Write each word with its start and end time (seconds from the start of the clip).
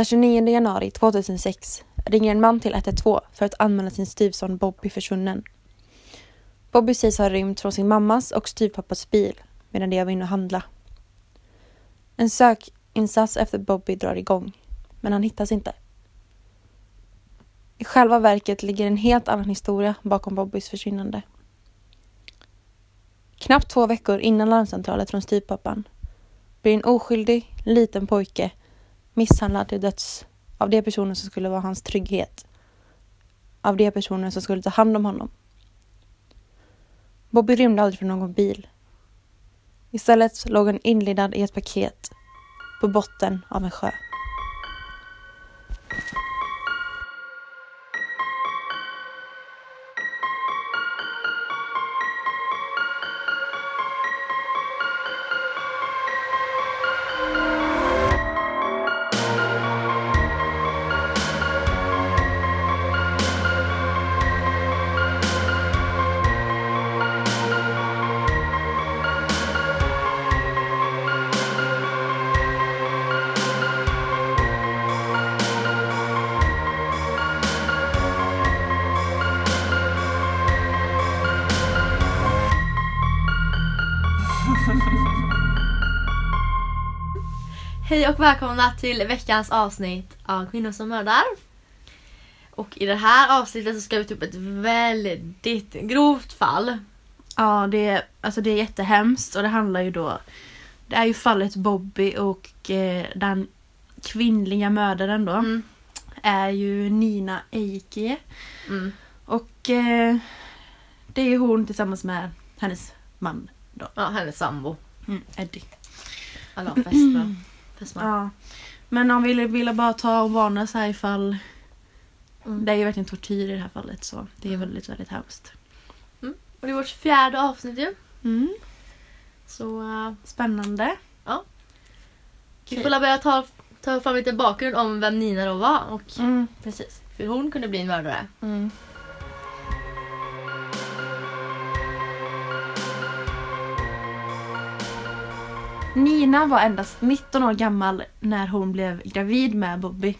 Den 0.00 0.04
29 0.04 0.48
januari 0.48 0.90
2006 0.90 1.84
ringer 2.06 2.30
en 2.30 2.40
man 2.40 2.60
till 2.60 2.74
112 2.74 3.20
för 3.32 3.46
att 3.46 3.54
anmäla 3.58 3.90
sin 3.90 4.06
styvson 4.06 4.56
Bobby 4.56 4.90
försvunnen. 4.90 5.44
Bobby 6.70 6.94
sägs 6.94 7.18
ha 7.18 7.30
rymt 7.30 7.60
från 7.60 7.72
sin 7.72 7.88
mammas 7.88 8.30
och 8.30 8.48
styvpappas 8.48 9.10
bil 9.10 9.40
medan 9.70 9.90
de 9.90 10.04
var 10.04 10.10
inne 10.10 10.24
och 10.24 10.28
handla. 10.28 10.62
En 12.16 12.30
sökinsats 12.30 13.36
efter 13.36 13.58
Bobby 13.58 13.94
drar 13.96 14.14
igång, 14.14 14.52
men 15.00 15.12
han 15.12 15.22
hittas 15.22 15.52
inte. 15.52 15.72
I 17.78 17.84
själva 17.84 18.18
verket 18.18 18.62
ligger 18.62 18.86
en 18.86 18.96
helt 18.96 19.28
annan 19.28 19.48
historia 19.48 19.94
bakom 20.02 20.34
Bobbys 20.34 20.68
försvinnande. 20.68 21.22
Knappt 23.36 23.70
två 23.70 23.86
veckor 23.86 24.18
innan 24.18 24.50
larmcentralet 24.50 25.10
från 25.10 25.22
styvpappan 25.22 25.88
blir 26.62 26.74
en 26.74 26.84
oskyldig 26.84 27.54
liten 27.64 28.06
pojke 28.06 28.50
misshandlad 29.14 29.68
till 29.68 29.80
döds 29.80 30.26
av 30.58 30.70
de 30.70 30.82
personer 30.82 31.14
som 31.14 31.30
skulle 31.30 31.48
vara 31.48 31.60
hans 31.60 31.82
trygghet. 31.82 32.46
Av 33.60 33.76
de 33.76 33.90
personer 33.90 34.30
som 34.30 34.42
skulle 34.42 34.62
ta 34.62 34.70
hand 34.70 34.96
om 34.96 35.04
honom. 35.04 35.30
Bobby 37.30 37.56
rymde 37.56 37.82
aldrig 37.82 37.98
från 37.98 38.08
någon 38.08 38.32
bil. 38.32 38.66
Istället 39.90 40.48
låg 40.48 40.66
han 40.66 40.78
inlindad 40.82 41.34
i 41.34 41.42
ett 41.42 41.54
paket 41.54 42.10
på 42.80 42.88
botten 42.88 43.44
av 43.48 43.64
en 43.64 43.70
sjö. 43.70 43.90
Hej 88.00 88.08
och 88.08 88.20
välkomna 88.20 88.70
till 88.70 89.06
veckans 89.06 89.50
avsnitt 89.50 90.16
av 90.26 90.50
Kvinnor 90.50 90.72
som 90.72 90.88
mördar. 90.88 91.22
Och 92.50 92.78
i 92.78 92.86
det 92.86 92.94
här 92.94 93.40
avsnittet 93.40 93.74
så 93.74 93.80
ska 93.80 93.98
vi 93.98 94.04
ta 94.04 94.14
upp 94.14 94.22
ett 94.22 94.34
väldigt 94.34 95.72
grovt 95.72 96.32
fall. 96.32 96.78
Ja, 97.36 97.68
det 97.70 97.86
är, 97.86 98.02
alltså 98.20 98.40
det 98.40 98.50
är 98.50 98.56
jättehemskt 98.56 99.36
och 99.36 99.42
det 99.42 99.48
handlar 99.48 99.80
ju 99.80 99.90
då... 99.90 100.18
Det 100.86 100.96
är 100.96 101.04
ju 101.04 101.14
fallet 101.14 101.56
Bobby 101.56 102.16
och 102.16 102.70
eh, 102.70 103.06
den 103.16 103.48
kvinnliga 104.02 104.70
mördaren 104.70 105.24
då 105.24 105.32
Mm. 105.32 105.62
är 106.22 106.50
ju 106.50 106.90
Nina 106.90 107.40
Eike. 107.50 108.16
Mm. 108.68 108.92
Och 109.24 109.70
eh, 109.70 110.16
det 111.06 111.22
är 111.22 111.28
ju 111.28 111.36
hon 111.38 111.66
tillsammans 111.66 112.04
med 112.04 112.30
hennes 112.58 112.92
man 113.18 113.50
då. 113.74 113.88
Ja, 113.94 114.08
hennes 114.08 114.38
sambo. 114.38 114.76
Mm, 115.08 115.22
Eddie. 115.36 115.64
Eller 116.54 116.74
fästmö. 116.74 117.34
Ja. 118.04 118.30
Men 118.88 119.10
han 119.10 119.22
ville, 119.22 119.46
ville 119.46 119.72
bara 119.72 119.92
ta 119.92 120.22
och 120.22 120.30
varna 120.30 120.66
så 120.66 120.78
här 120.78 120.88
ifall... 120.88 121.36
Mm. 122.46 122.64
Det 122.64 122.72
är 122.72 122.76
ju 122.76 122.84
verkligen 122.84 123.04
tortyr 123.08 123.48
i 123.48 123.52
det 123.52 123.58
här 123.58 123.68
fallet 123.68 124.04
så 124.04 124.26
det 124.36 124.52
är 124.52 124.56
väldigt, 124.56 124.88
väldigt 124.88 125.08
hemskt. 125.08 125.52
Och 126.60 126.66
det 126.66 126.70
är 126.70 126.74
vårt 126.74 126.88
fjärde 126.88 127.40
avsnitt 127.42 127.78
ju. 127.78 127.94
Mm. 128.24 128.48
Så 129.46 129.80
uh, 129.82 130.12
Spännande. 130.24 130.96
vi 132.68 132.82
får 132.82 132.90
la 132.90 133.00
börja 133.00 133.18
ta, 133.18 133.44
ta 133.80 134.00
fram 134.00 134.14
lite 134.14 134.32
bakgrund 134.32 134.76
om 134.76 135.00
vem 135.00 135.18
Nina 135.18 135.44
då 135.46 135.54
var. 135.54 135.84
Och 135.90 136.02
Mm. 136.18 136.46
precis, 136.62 137.00
för 137.16 137.26
hon 137.26 137.50
kunde 137.50 137.68
bli 137.68 137.78
en 137.80 137.86
mördare. 137.86 138.26
Nina 145.94 146.46
var 146.46 146.60
endast 146.60 147.00
19 147.00 147.42
år 147.42 147.54
gammal 147.54 148.02
när 148.20 148.46
hon 148.46 148.72
blev 148.72 149.02
gravid 149.04 149.54
med 149.54 149.80
Bobby. 149.80 150.14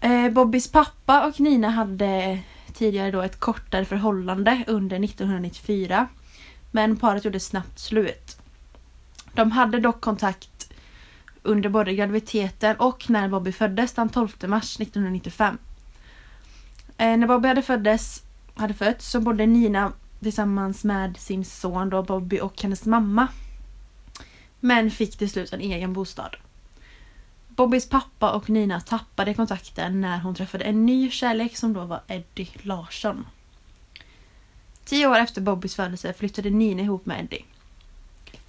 Eh, 0.00 0.28
Bobbys 0.28 0.72
pappa 0.72 1.26
och 1.26 1.40
Nina 1.40 1.70
hade 1.70 2.38
tidigare 2.72 3.10
då 3.10 3.22
ett 3.22 3.40
kortare 3.40 3.84
förhållande 3.84 4.64
under 4.66 5.04
1994. 5.04 6.08
Men 6.70 6.96
paret 6.96 7.24
gjorde 7.24 7.40
snabbt 7.40 7.78
slut. 7.78 8.36
De 9.34 9.52
hade 9.52 9.80
dock 9.80 10.00
kontakt 10.00 10.72
under 11.42 11.68
både 11.68 11.94
graviditeten 11.94 12.76
och 12.76 13.10
när 13.10 13.28
Bobby 13.28 13.52
föddes 13.52 13.92
den 13.92 14.08
12 14.08 14.28
mars 14.46 14.80
1995. 14.80 15.58
Eh, 16.96 17.16
när 17.16 17.26
Bobby 17.26 17.48
hade, 17.48 17.62
föddes, 17.62 18.22
hade 18.54 18.74
fötts 18.74 19.10
så 19.10 19.20
bodde 19.20 19.46
Nina 19.46 19.92
tillsammans 20.20 20.84
med 20.84 21.16
sin 21.16 21.44
son 21.44 21.90
då 21.90 22.02
Bobby 22.02 22.40
och 22.40 22.62
hennes 22.62 22.84
mamma. 22.84 23.28
Men 24.64 24.90
fick 24.90 25.16
till 25.16 25.30
slut 25.30 25.52
en 25.52 25.60
egen 25.60 25.92
bostad. 25.92 26.36
Bobbys 27.48 27.88
pappa 27.88 28.32
och 28.32 28.50
Nina 28.50 28.80
tappade 28.80 29.34
kontakten 29.34 30.00
när 30.00 30.18
hon 30.18 30.34
träffade 30.34 30.64
en 30.64 30.86
ny 30.86 31.10
kärlek 31.10 31.56
som 31.56 31.72
då 31.72 31.84
var 31.84 32.00
Eddie 32.06 32.48
Larsson. 32.62 33.26
Tio 34.84 35.06
år 35.06 35.18
efter 35.18 35.40
Bobbys 35.40 35.76
födelse 35.76 36.12
flyttade 36.12 36.50
Nina 36.50 36.82
ihop 36.82 37.06
med 37.06 37.20
Eddie. 37.20 37.44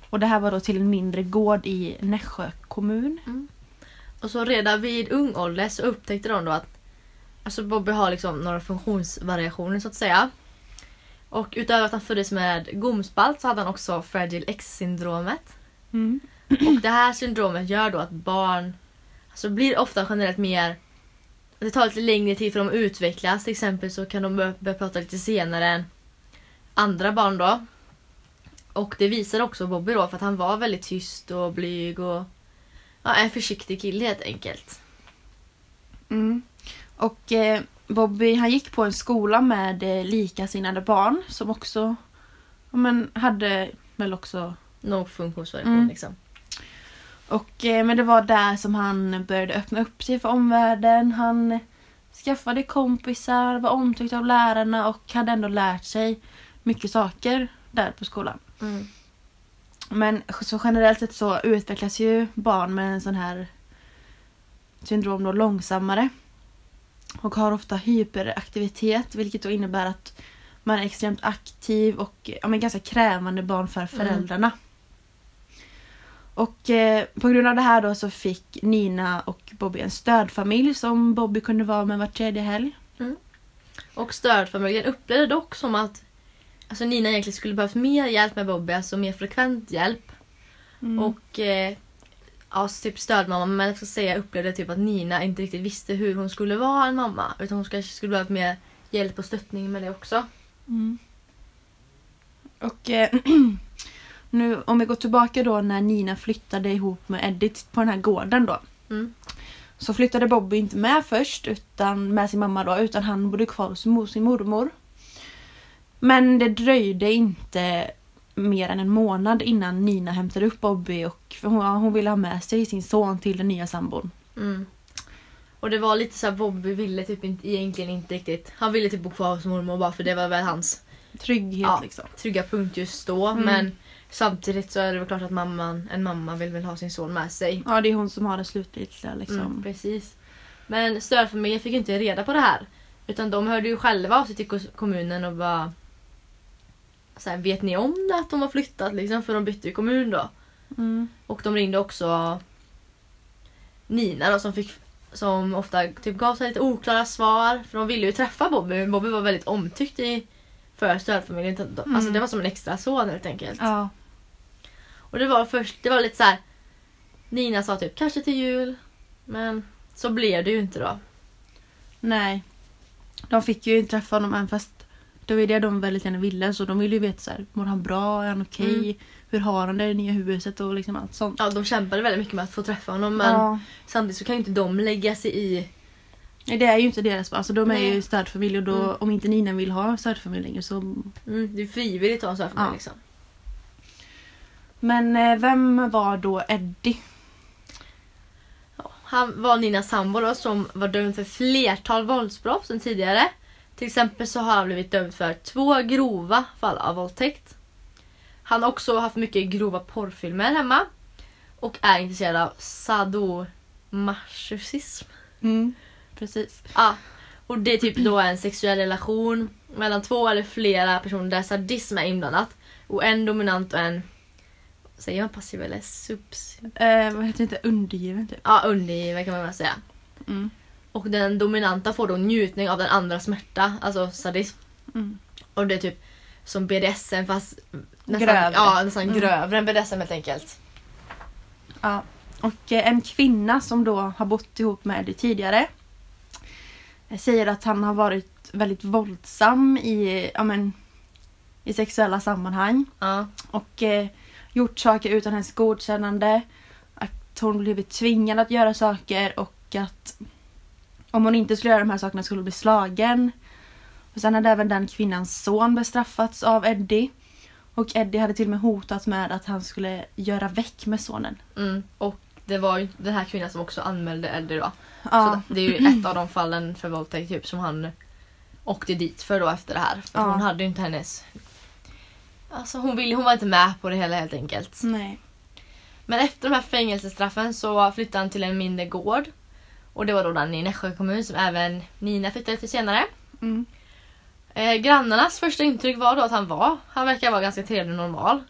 Och 0.10 0.20
det 0.20 0.26
här 0.26 0.40
var 0.40 0.52
då 0.52 0.60
till 0.60 0.78
en 0.78 0.90
mindre 0.90 1.24
gård 1.24 1.66
i 1.66 1.98
Nässjö 2.00 2.52
kommun. 2.62 3.20
Mm. 3.26 3.48
Och 4.20 4.32
så 4.32 4.46
redan 4.46 4.82
vid 4.82 5.12
ung 5.12 5.36
ålder 5.36 5.70
så 5.70 5.84
upptäckte 5.84 6.30
de 6.30 6.46
då 6.46 6.52
att 6.52 6.78
alltså 7.44 7.64
Bobby 7.64 7.92
har 7.92 8.12
liksom 8.12 8.42
några 8.42 8.60
funktionsvariationer 8.60 9.80
så 9.80 9.88
att 9.88 9.96
säga. 9.96 10.30
Och 11.30 11.54
utöver 11.58 11.86
att 11.86 11.92
han 11.92 12.02
föddes 12.02 12.32
med 12.32 12.82
gomspalt 12.82 13.42
så 13.42 13.48
hade 13.48 13.62
han 13.62 13.70
också 13.70 14.02
Fragile 14.02 14.46
X-syndromet. 14.48 15.56
Mm. 15.96 16.20
Och 16.50 16.82
det 16.82 16.90
här 16.90 17.14
syndromet 17.14 17.70
gör 17.70 17.90
då 17.90 17.98
att 17.98 18.12
barn 18.12 18.74
alltså 19.30 19.50
blir 19.50 19.80
ofta 19.80 20.06
generellt 20.10 20.38
mer... 20.38 20.76
Det 21.60 21.72
tar 21.72 21.86
lite 21.86 22.02
längre 22.02 22.36
tid 22.36 22.54
för 22.54 22.60
dem 22.60 22.68
att 22.68 22.74
utvecklas. 22.74 23.44
Till 23.44 23.52
exempel 23.52 23.92
så 23.92 24.06
kan 24.06 24.24
de 24.24 24.36
börja, 24.36 24.54
börja 24.60 24.78
prata 24.78 25.00
lite 25.00 25.18
senare 25.18 25.66
än 25.66 25.84
andra 26.74 27.12
barn 27.12 27.38
då. 27.38 27.66
Och 28.74 28.96
det 29.00 29.08
visar 29.08 29.40
också 29.40 29.68
Bobby 29.68 29.94
då 29.94 30.08
för 30.08 30.16
att 30.16 30.22
han 30.22 30.36
var 30.36 30.58
väldigt 30.58 30.82
tyst 30.82 31.32
och 31.32 31.54
blyg 31.54 32.00
och 32.00 32.24
ja, 33.04 33.16
en 33.16 33.30
försiktig 33.30 33.82
kille 33.82 34.06
helt 34.06 34.22
enkelt. 34.22 34.80
Mm. 36.10 36.42
Och 36.98 37.32
eh, 37.32 37.62
Bobby 37.88 38.36
han 38.36 38.52
gick 38.52 38.72
på 38.72 38.84
en 38.84 38.94
skola 38.94 39.42
med 39.42 39.84
eh, 39.84 40.06
likasinnade 40.06 40.82
barn 40.82 41.24
som 41.28 41.50
också 41.50 41.96
ja, 42.72 42.78
men, 42.78 43.12
hade 43.14 43.72
väl 43.96 44.14
också... 44.14 44.54
Någon 44.86 45.06
funktionsvariation 45.06 45.74
Mm. 45.74 45.88
liksom. 45.88 46.16
Och, 47.28 47.66
eh, 47.66 47.86
men 47.86 47.98
det 47.98 48.04
var 48.04 48.22
där 48.22 48.56
som 48.56 48.76
han 48.76 49.26
började 49.26 49.54
öppna 49.54 49.82
upp 49.82 50.04
sig 50.04 50.20
för 50.20 50.30
omvärlden. 50.30 51.12
Han 51.12 51.60
skaffade 52.26 52.64
kompisar, 52.64 53.60
var 53.60 53.70
omtyckt 53.70 54.14
av 54.14 54.26
lärarna 54.26 54.88
och 54.88 55.14
hade 55.14 55.32
ändå 55.32 55.48
lärt 55.48 55.84
sig 55.84 56.20
mycket 56.64 56.92
saker 56.92 57.48
där 57.72 57.92
på 57.92 58.06
skolan. 58.06 58.40
Mm. 58.62 58.88
Men 59.90 60.22
så 60.42 60.60
generellt 60.64 61.00
sett 61.00 61.14
så 61.14 61.40
utvecklas 61.40 62.00
ju 62.00 62.28
barn 62.34 62.76
med 62.76 62.94
en 62.94 63.02
sån 63.02 63.16
här 63.16 63.48
syndrom 64.84 65.24
då 65.24 65.32
långsammare. 65.32 66.10
Och 67.22 67.36
har 67.36 67.52
ofta 67.52 67.76
hyperaktivitet 67.76 69.16
vilket 69.16 69.44
då 69.44 69.50
innebär 69.50 69.86
att 69.86 70.22
man 70.64 70.80
är 70.80 70.84
extremt 70.86 71.20
aktiv 71.22 71.96
och 71.96 72.30
ja, 72.42 72.48
men 72.48 72.60
ganska 72.60 72.80
krävande 72.80 73.44
barn 73.44 73.68
för 73.68 73.86
föräldrarna. 73.86 74.52
Och 76.36 76.70
eh, 76.70 77.06
på 77.14 77.30
grund 77.30 77.48
av 77.48 77.56
det 77.56 77.62
här 77.62 77.82
då 77.82 77.96
så 77.96 78.10
fick 78.10 78.58
Nina 78.62 79.22
och 79.22 79.54
Bobby 79.58 79.80
en 79.80 79.92
stödfamilj 79.92 80.74
som 80.74 81.14
Bobby 81.14 81.42
kunde 81.42 81.64
vara 81.64 81.86
med 81.86 82.00
var 82.00 82.08
tredje 82.08 82.42
helg. 82.42 82.76
Och 83.94 84.14
stödfamiljen 84.14 84.86
upplevde 84.86 85.28
dock 85.28 85.56
som 85.56 85.76
att 85.76 86.04
alltså 86.68 86.86
Nina 86.86 87.10
egentligen 87.10 87.36
skulle 87.36 87.54
behövt 87.54 87.76
mer 87.76 88.06
hjälp 88.06 88.36
med 88.36 88.46
Bobby, 88.46 88.74
alltså 88.74 88.98
mer 88.98 89.14
frekvent 89.14 89.72
hjälp. 89.72 90.12
Mm. 90.82 91.04
Och 91.04 91.40
eh, 91.40 91.78
ja, 92.52 92.68
typ 92.68 93.00
stödmamma, 93.00 93.46
men 93.46 93.68
jag 93.68 93.78
ska 93.78 93.86
säga 93.86 94.18
upplevde 94.18 94.52
typ 94.52 94.70
att 94.70 94.78
Nina 94.78 95.24
inte 95.24 95.42
riktigt 95.42 95.62
visste 95.62 95.94
hur 95.94 96.16
hon 96.16 96.30
skulle 96.30 96.56
vara 96.56 96.86
en 96.86 96.96
mamma. 96.96 97.34
Utan 97.40 97.58
hon 97.58 97.66
kanske 97.66 97.94
skulle 97.94 98.10
behöva 98.10 98.34
mer 98.34 98.58
hjälp 98.92 99.20
och 99.20 99.26
stöttning 99.26 99.72
med 99.72 99.82
det 99.82 99.90
också. 99.90 100.26
Mm. 100.68 100.98
Och 102.60 102.90
eh, 102.90 103.10
nu 104.36 104.62
om 104.66 104.80
vi 104.80 104.86
går 104.86 104.96
tillbaka 104.96 105.44
då 105.44 105.62
när 105.62 105.82
Nina 105.82 106.16
flyttade 106.16 106.70
ihop 106.70 107.10
med 107.10 107.30
Edith 107.30 107.62
på 107.72 107.80
den 107.80 107.90
här 107.90 107.98
gården 107.98 108.46
då. 108.46 108.60
Mm. 108.90 109.14
Så 109.78 109.94
flyttade 109.94 110.28
Bobby 110.28 110.58
inte 110.58 110.78
med 110.78 111.06
först 111.06 111.48
utan 111.48 112.14
med 112.14 112.30
sin 112.30 112.40
mamma 112.40 112.64
då 112.64 112.78
utan 112.78 113.04
han 113.04 113.32
bodde 113.32 113.46
kvar 113.46 113.70
hos 113.70 114.12
sin 114.12 114.24
mormor. 114.24 114.70
Men 116.00 116.40
det 116.40 116.50
dröjde 116.50 117.14
inte 117.14 117.92
mer 118.36 118.70
än 118.70 118.80
en 118.80 118.90
månad 118.90 119.42
innan 119.42 119.86
Nina 119.86 120.12
hämtade 120.12 120.46
upp 120.46 120.62
Bobby 120.62 121.06
och 121.06 121.36
hon, 121.42 121.66
hon 121.66 121.94
ville 121.94 122.10
ha 122.10 122.18
med 122.18 122.44
sig 122.44 122.66
sin 122.66 122.84
son 122.84 123.20
till 123.20 123.38
den 123.38 123.48
nya 123.48 123.68
sambon. 123.68 124.12
Mm. 124.38 124.66
Och 125.60 125.70
det 125.70 125.80
var 125.80 125.96
lite 125.96 126.18
så 126.18 126.28
här 126.28 126.34
Bobby 126.36 126.74
ville 126.74 127.04
typ 127.04 127.24
inte, 127.24 127.50
egentligen 127.50 127.90
inte 127.90 128.14
riktigt. 128.16 128.52
Han 128.56 128.72
ville 128.72 128.90
typ 128.90 129.02
bo 129.02 129.10
kvar 129.10 129.36
hos 129.36 129.46
mormor 129.46 129.78
bara 129.78 129.92
för 129.92 130.04
det 130.04 130.16
var 130.16 130.28
väl 130.28 130.44
hans 130.44 130.82
Trygghet 131.20 131.62
Ja. 131.62 131.80
liksom. 131.84 132.06
trygga 132.18 132.44
punkt 132.44 132.78
just 132.78 133.08
då. 133.08 133.28
Mm. 133.28 133.46
Men 133.46 133.72
samtidigt 134.16 134.72
så 134.72 134.80
är 134.80 134.94
det 134.94 135.00
väl 135.00 135.08
klart 135.08 135.22
att 135.22 135.32
mamman, 135.32 135.90
en 135.94 136.04
mamma 136.04 136.36
vill 136.36 136.52
väl 136.52 136.64
ha 136.64 136.78
sin 136.78 136.92
son 136.92 137.14
med 137.14 137.32
sig. 137.32 137.64
Ja 137.66 137.82
det 137.82 137.90
är 137.90 137.96
hon 137.96 138.10
som 138.10 138.26
har 138.26 138.38
det 138.38 138.44
slutgiltiga 138.44 139.16
liksom. 139.16 139.40
Mm, 139.40 139.64
precis. 139.64 140.16
Men 140.68 141.02
stödfamiljen 141.02 141.60
fick 141.60 141.74
inte 141.74 142.00
reda 142.00 142.24
på 142.24 142.34
det 142.34 142.40
här. 142.40 142.66
Utan 143.08 143.30
de 143.30 143.48
hörde 143.48 143.68
ju 143.68 143.78
själva 143.78 144.16
av 144.22 144.26
sig 144.26 144.36
till 144.36 144.60
kommunen 144.76 145.24
och 145.26 145.34
bara... 145.34 145.74
Så 147.18 147.30
här, 147.30 147.38
vet 147.38 147.62
ni 147.62 147.78
om 147.78 148.08
det 148.10 148.16
att 148.20 148.30
de 148.30 148.42
har 148.42 148.50
flyttat 148.50 148.94
liksom? 148.94 149.24
För 149.24 149.34
de 149.34 149.46
bytte 149.46 149.68
ju 149.68 149.74
kommun 149.74 150.10
då. 150.10 150.30
Mm. 150.78 151.08
Och 151.28 151.42
de 151.44 151.56
ringde 151.56 151.78
också 151.78 152.40
Nina 153.88 154.32
då 154.32 154.40
som 154.40 154.54
fick 154.54 154.72
som 155.14 155.56
ofta 155.56 155.88
typ 155.88 156.16
gav 156.16 156.36
sig 156.36 156.48
lite 156.48 156.60
oklara 156.60 157.06
svar. 157.06 157.64
För 157.70 157.78
de 157.78 157.88
ville 157.88 158.06
ju 158.06 158.12
träffa 158.12 158.50
Bobby 158.50 158.88
Bobby 158.88 159.10
var 159.10 159.22
väldigt 159.22 159.48
omtyckt 159.48 160.00
i 160.00 160.28
för 160.76 160.98
stödfamiljen. 160.98 161.58
Alltså 161.78 162.00
Mm. 162.00 162.14
det 162.14 162.20
var 162.20 162.28
som 162.28 162.40
en 162.40 162.46
extra 162.46 162.78
son 162.78 163.10
helt 163.10 163.26
enkelt. 163.26 163.60
Ja. 163.62 163.90
Och 165.16 165.20
det 165.20 165.28
var 165.28 165.46
först, 165.46 165.76
det 165.82 165.90
var 165.90 166.02
lite 166.02 166.16
så 166.18 166.24
här. 166.24 166.38
Nina 167.30 167.64
sa 167.64 167.76
typ 167.76 167.96
kanske 167.96 168.22
till 168.22 168.34
jul. 168.36 168.76
Men 169.26 169.64
så 169.96 170.10
blev 170.10 170.44
det 170.44 170.52
ju 170.52 170.60
inte 170.60 170.80
då. 170.80 171.00
Nej. 172.00 172.44
De 173.30 173.42
fick 173.42 173.68
ju 173.68 173.78
inte 173.78 173.92
träffa 173.92 174.16
honom 174.16 174.34
även 174.34 174.48
fast 174.48 174.70
det 175.26 175.36
var 175.36 175.46
det 175.46 175.60
de 175.60 175.82
väldigt 175.82 176.06
gärna 176.06 176.18
ville 176.20 176.54
så 176.54 176.66
de 176.66 176.80
ville 176.80 176.96
ju 176.96 177.00
veta 177.00 177.20
så 177.20 177.32
här, 177.32 177.46
mår 177.54 177.66
han 177.66 177.84
bra, 177.84 178.24
är 178.24 178.28
han 178.28 178.42
okej, 178.42 178.76
Mm. 178.80 178.96
hur 179.30 179.40
har 179.40 179.68
han 179.68 179.78
det 179.78 179.84
i 179.86 179.88
det 179.88 179.94
nya 179.94 180.12
huset 180.12 180.60
och 180.60 180.74
liksom 180.74 180.96
allt 180.96 181.14
sånt. 181.14 181.36
Ja 181.40 181.50
de 181.50 181.66
kämpade 181.66 182.02
väldigt 182.02 182.20
mycket 182.20 182.34
med 182.34 182.44
att 182.44 182.52
få 182.52 182.64
träffa 182.64 182.92
honom 182.92 183.18
men 183.18 183.32
Ja. 183.34 183.60
samtidigt 183.88 184.18
så 184.18 184.26
kan 184.26 184.36
ju 184.36 184.40
inte 184.40 184.52
de 184.52 184.80
lägga 184.80 185.16
sig 185.16 185.38
i. 185.38 185.68
Nej, 186.48 186.58
det 186.58 186.66
är 186.66 186.78
ju 186.78 186.86
inte 186.86 187.02
deras. 187.02 187.34
Alltså, 187.34 187.54
de 187.54 187.62
är 187.72 187.74
Nej. 187.76 187.94
ju 187.96 188.02
stödfamilj 188.02 188.58
och 188.58 188.64
då, 188.64 188.84
Mm. 188.84 188.96
om 189.00 189.12
inte 189.12 189.28
Nina 189.28 189.54
vill 189.54 189.72
ha 189.72 189.98
stödfamilj 189.98 190.44
längre 190.44 190.62
så... 190.62 190.78
Mm, 190.78 191.50
det 191.56 191.62
är 191.62 191.68
frivilligt 191.68 192.24
att 192.24 192.24
ha 192.24 192.32
en 192.32 192.38
sån 192.38 192.48
här 192.48 192.54
familj 192.54 192.68
Ja. 192.70 192.74
liksom. 192.74 192.94
Men 194.86 195.16
eh, 195.16 195.38
vem 195.38 195.90
var 195.90 196.18
då 196.18 196.44
Eddie? 196.48 196.98
Han 199.04 199.42
var 199.42 199.58
Ninas 199.58 199.90
sambo 199.90 200.20
då 200.20 200.36
som 200.36 200.70
var 200.74 200.88
dömd 200.88 201.16
för 201.16 201.24
flertal 201.24 202.06
våldsbrott 202.06 202.66
sen 202.66 202.80
tidigare. 202.80 203.30
Till 203.76 203.88
exempel 203.88 204.28
så 204.28 204.40
har 204.40 204.56
han 204.56 204.66
blivit 204.66 204.92
dömd 204.92 205.14
för 205.14 205.34
två 205.34 205.82
grova 205.82 206.44
fall 206.60 206.78
av 206.78 206.96
våldtäkt. 206.96 207.56
Han 208.44 208.64
har 208.64 208.70
också 208.70 208.98
haft 208.98 209.16
mycket 209.16 209.50
grova 209.50 209.80
porrfilmer 209.80 210.52
hemma. 210.52 210.80
Och 211.60 211.78
är 211.82 212.00
intresserad 212.00 212.36
av 212.36 212.54
sadomasochism. 212.58 215.08
Mm. 215.42 215.74
Precis. 216.16 216.64
Ja. 216.76 216.96
Och 217.48 217.60
det 217.60 217.74
är 217.74 217.78
typ 217.78 217.98
då 217.98 218.20
en 218.20 218.38
sexuell 218.38 218.78
relation 218.78 219.50
mellan 219.76 220.02
två 220.02 220.28
eller 220.28 220.44
flera 220.44 221.00
personer 221.00 221.30
där 221.30 221.42
sadism 221.42 221.98
är 221.98 222.06
inblandat. 222.06 222.50
Och 222.88 223.04
en 223.04 223.26
dominant 223.26 223.74
och 223.74 223.80
en 223.80 224.02
Säger 224.98 225.22
man 225.22 225.30
passiv 225.30 225.62
eller 225.62 225.82
subs... 225.82 226.60
Eh, 226.76 227.14
vad 227.14 227.26
heter 227.26 227.48
det? 227.48 227.60
Undergiven 227.64 228.28
typ. 228.28 228.40
Ja, 228.44 228.62
undergiven 228.66 229.26
kan 229.26 229.34
man 229.34 229.44
väl 229.44 229.54
säga. 229.54 229.74
Mm. 230.28 230.50
Och 230.92 231.10
den 231.10 231.38
dominanta 231.38 231.94
får 231.94 232.08
då 232.08 232.18
njutning 232.18 232.70
av 232.70 232.78
den 232.78 232.88
andra 232.88 233.20
smärta, 233.20 233.74
alltså 233.82 234.12
sadism. 234.12 234.58
Mm. 234.96 235.20
Och 235.54 235.68
det 235.68 235.76
är 235.76 235.80
typ 235.80 236.04
som 236.44 236.68
BDSM 236.68 237.26
fast 237.28 237.60
nästan, 238.06 238.28
Grövre. 238.28 238.52
Ja, 238.54 238.82
nästan 238.84 239.04
Mm. 239.04 239.20
grövre 239.20 239.58
än 239.58 239.66
BDSM 239.66 240.00
helt 240.00 240.12
enkelt. 240.12 240.60
Ja. 241.82 242.04
Och 242.42 242.72
eh, 242.72 242.88
en 242.88 243.02
kvinna 243.02 243.62
som 243.62 243.84
då 243.84 244.14
har 244.18 244.26
bott 244.26 244.60
ihop 244.60 244.86
med 244.86 245.00
Eddie 245.00 245.14
tidigare 245.14 245.68
eh, 247.10 247.18
säger 247.18 247.48
att 247.48 247.64
han 247.64 247.84
har 247.84 247.94
varit 247.94 248.50
väldigt 248.52 248.84
våldsam 248.84 249.78
i, 249.78 250.32
ja, 250.34 250.44
men, 250.44 250.74
i 251.64 251.74
sexuella 251.74 252.20
sammanhang. 252.20 252.86
Ja. 253.00 253.28
Och 253.52 253.84
eh, 253.84 254.08
gjort 254.56 254.80
saker 254.80 255.10
utan 255.10 255.34
hennes 255.34 255.52
godkännande. 255.52 256.42
Att 256.96 257.40
hon 257.40 257.58
blivit 257.58 257.90
tvingad 257.90 258.40
att 258.40 258.52
göra 258.52 258.74
saker 258.74 259.40
och 259.40 259.76
att 259.76 260.18
om 261.12 261.26
hon 261.26 261.36
inte 261.36 261.58
skulle 261.58 261.72
göra 261.72 261.84
de 261.84 261.90
här 261.90 261.98
sakerna 261.98 262.24
skulle 262.24 262.40
hon 262.40 262.46
bli 262.46 262.52
slagen. 262.52 263.32
Och 264.14 264.22
sen 264.22 264.34
hade 264.34 264.50
även 264.50 264.70
den 264.70 264.88
kvinnans 264.88 265.44
son 265.44 265.76
bestraffats 265.76 266.44
av 266.44 266.66
Eddie. 266.66 267.10
Och 267.76 267.96
Eddie 267.96 268.18
hade 268.18 268.34
till 268.34 268.46
och 268.46 268.50
med 268.50 268.60
hotat 268.60 269.08
med 269.08 269.32
att 269.32 269.46
han 269.46 269.62
skulle 269.62 270.06
göra 270.16 270.48
väck 270.48 270.86
med 270.86 271.02
sonen. 271.02 271.36
Mm. 271.58 271.84
Och 271.98 272.20
det 272.46 272.58
var 272.58 272.78
ju 272.78 272.88
den 272.98 273.14
här 273.14 273.26
kvinnan 273.26 273.50
som 273.50 273.62
också 273.62 273.82
anmälde 273.82 274.28
Eddie 274.28 274.56
då. 274.60 274.72
Ja, 275.12 275.42
Så 275.48 275.54
det 275.54 275.60
är 275.62 275.80
ju 275.80 275.88
ett 276.00 276.06
av 276.06 276.16
de 276.16 276.28
fallen 276.28 276.76
för 276.76 276.90
våldtäkt 276.90 277.30
typ, 277.30 277.48
som 277.48 277.60
han 277.60 277.88
åkte 278.64 278.94
dit 278.94 279.22
för 279.22 279.40
då 279.40 279.50
efter 279.50 279.74
det 279.74 279.80
här. 279.80 280.02
För 280.02 280.20
Ja. 280.20 280.32
Hon 280.32 280.42
hade 280.42 280.64
ju 280.64 280.70
inte 280.70 280.82
hennes... 280.82 281.24
Alltså 282.50 282.78
hon, 282.78 282.96
ville, 282.96 283.16
hon 283.16 283.26
var 283.26 283.34
inte 283.34 283.46
med 283.46 283.74
på 283.82 283.90
det 283.90 283.96
hela 283.96 284.16
helt 284.16 284.34
enkelt. 284.34 284.84
nej. 284.84 285.20
Men 286.06 286.20
efter 286.20 286.50
de 286.50 286.56
här 286.56 286.62
fängelsestraffen 286.62 287.54
så 287.54 287.92
flyttade 287.92 288.18
han 288.18 288.30
till 288.30 288.44
en 288.44 288.58
mindre 288.58 288.86
gård. 288.86 289.26
Och 289.94 290.06
det 290.06 290.14
var 290.14 290.24
då 290.24 290.32
den 290.32 290.54
i 290.54 290.64
Nässjö 290.64 290.92
kommun 290.92 291.24
som 291.24 291.36
även 291.36 291.82
Nina 292.00 292.32
flyttade 292.32 292.58
till 292.58 292.70
senare. 292.70 293.06
Mm. 293.42 293.66
Eh, 294.54 294.74
grannarnas 294.76 295.40
första 295.40 295.64
intryck 295.64 295.98
var 295.98 296.16
då 296.16 296.22
att 296.22 296.32
han 296.32 296.48
var, 296.48 296.78
han 296.88 297.06
verkar 297.06 297.32
vara 297.32 297.42
ganska 297.42 297.64
trevlig 297.64 297.92
och 297.92 297.98
normal. 297.98 298.44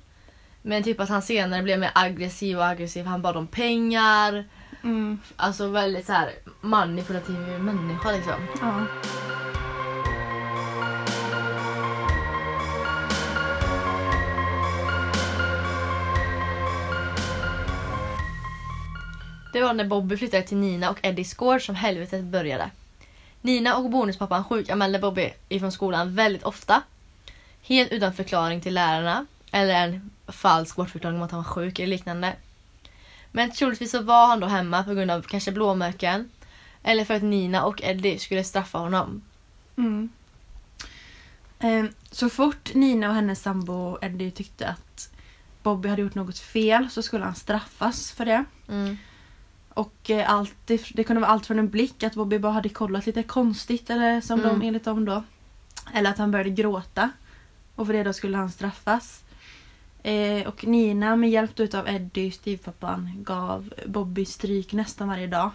Men 0.62 0.84
typ 0.84 1.00
att 1.00 1.10
han 1.10 1.22
senare 1.22 1.64
blev 1.64 1.80
mer 1.80 1.92
aggressiv 1.96 2.58
och 2.58 2.66
aggressiv. 2.66 3.06
Han 3.06 3.22
bad 3.22 3.38
om 3.38 3.48
pengar. 3.48 4.46
Mm. 4.84 5.20
Alltså 5.36 5.68
väldigt 5.68 6.06
så 6.06 6.14
här 6.14 6.32
manipulativ 6.62 7.40
människa 7.40 8.12
liksom. 8.12 8.48
Ja. 8.62 8.86
Det 19.56 19.62
var 19.62 19.74
när 19.74 19.86
Bobby 19.86 20.18
flyttade 20.18 20.44
till 20.44 20.58
Nina 20.58 20.90
och 20.90 21.00
Eddies 21.02 21.34
gård 21.34 21.66
som 21.66 21.76
helvetet 21.76 22.24
började. 22.24 22.70
Nina 23.42 23.78
och 23.78 23.90
bonuspappan 23.90 24.44
sjukanmälde 24.44 25.00
Bobby 25.00 25.34
ifrån 25.50 25.72
skolan 25.72 26.16
väldigt 26.16 26.44
ofta. 26.44 26.82
Helt 27.62 27.92
utan 27.92 28.14
förklaring 28.14 28.62
till 28.62 28.74
lärarna. 28.74 29.26
Eller 29.52 29.74
en 29.74 30.10
falsk 30.28 30.76
bortförklaring 30.76 31.18
om 31.18 31.24
att 31.24 31.32
han 31.32 31.44
var 31.44 31.44
sjuk 31.44 31.80
eller 31.80 31.88
liknande. 31.88 32.36
Men 33.32 33.52
troligtvis 33.52 33.92
så 33.92 34.02
var 34.02 34.28
han 34.28 34.40
då 34.40 34.48
hemma 34.48 34.84
på 34.84 34.94
grund 34.94 35.12
av 35.12 35.22
kanske 35.22 35.52
blåmärken. 35.52 36.30
Eller 36.84 37.06
för 37.06 37.14
att 37.14 37.24
Nina 37.24 37.66
och 37.66 37.84
Eddie 37.84 38.20
skulle 38.20 38.44
straffa 38.44 38.78
honom. 38.78 39.22
Mm. 39.78 40.10
Eh, 41.60 41.86
så 42.12 42.30
fort 42.30 42.74
Nina 42.74 43.10
och 43.10 43.16
hennes 43.16 43.42
sambo 43.42 43.98
Eddie 44.02 44.32
tyckte 44.32 44.68
att 44.68 45.10
Bobby 45.64 45.90
hade 45.90 46.02
gjort 46.02 46.16
något 46.16 46.40
fel 46.40 46.90
så 46.90 47.02
skulle 47.02 47.26
han 47.26 47.36
straffas 47.36 48.12
för 48.12 48.26
det. 48.26 48.46
Mm. 48.70 48.98
Och 49.76 50.10
eh, 50.10 50.30
allt, 50.32 50.56
det, 50.66 50.82
det 50.94 51.04
kunde 51.04 51.20
vara 51.22 51.32
allt 51.32 51.46
från 51.46 51.60
en 51.60 51.70
blick 51.70 52.04
att 52.04 52.16
Bobby 52.16 52.40
bara 52.40 52.52
hade 52.52 52.70
kollat 52.70 53.06
lite 53.06 53.24
konstigt 53.24 53.90
eller 53.90 54.22
som 54.22 54.40
Mm. 54.40 54.60
de 54.60 54.68
enligt 54.68 54.84
dem 54.84 55.06
då. 55.06 55.24
Eller 55.94 56.10
att 56.10 56.18
han 56.18 56.32
började 56.32 56.50
gråta. 56.50 57.10
Och 57.76 57.86
för 57.86 57.94
det 57.94 58.04
då 58.04 58.14
skulle 58.14 58.38
han 58.38 58.52
straffas. 58.52 59.24
Eh, 60.04 60.48
och 60.48 60.66
Nina 60.68 61.16
med 61.16 61.30
hjälp 61.30 61.60
utav 61.60 61.88
Eddie, 61.90 62.32
styvpappan, 62.32 63.12
gav 63.24 63.74
Bobby 63.86 64.26
stryk 64.26 64.74
nästan 64.74 65.08
varje 65.08 65.28
dag. 65.28 65.52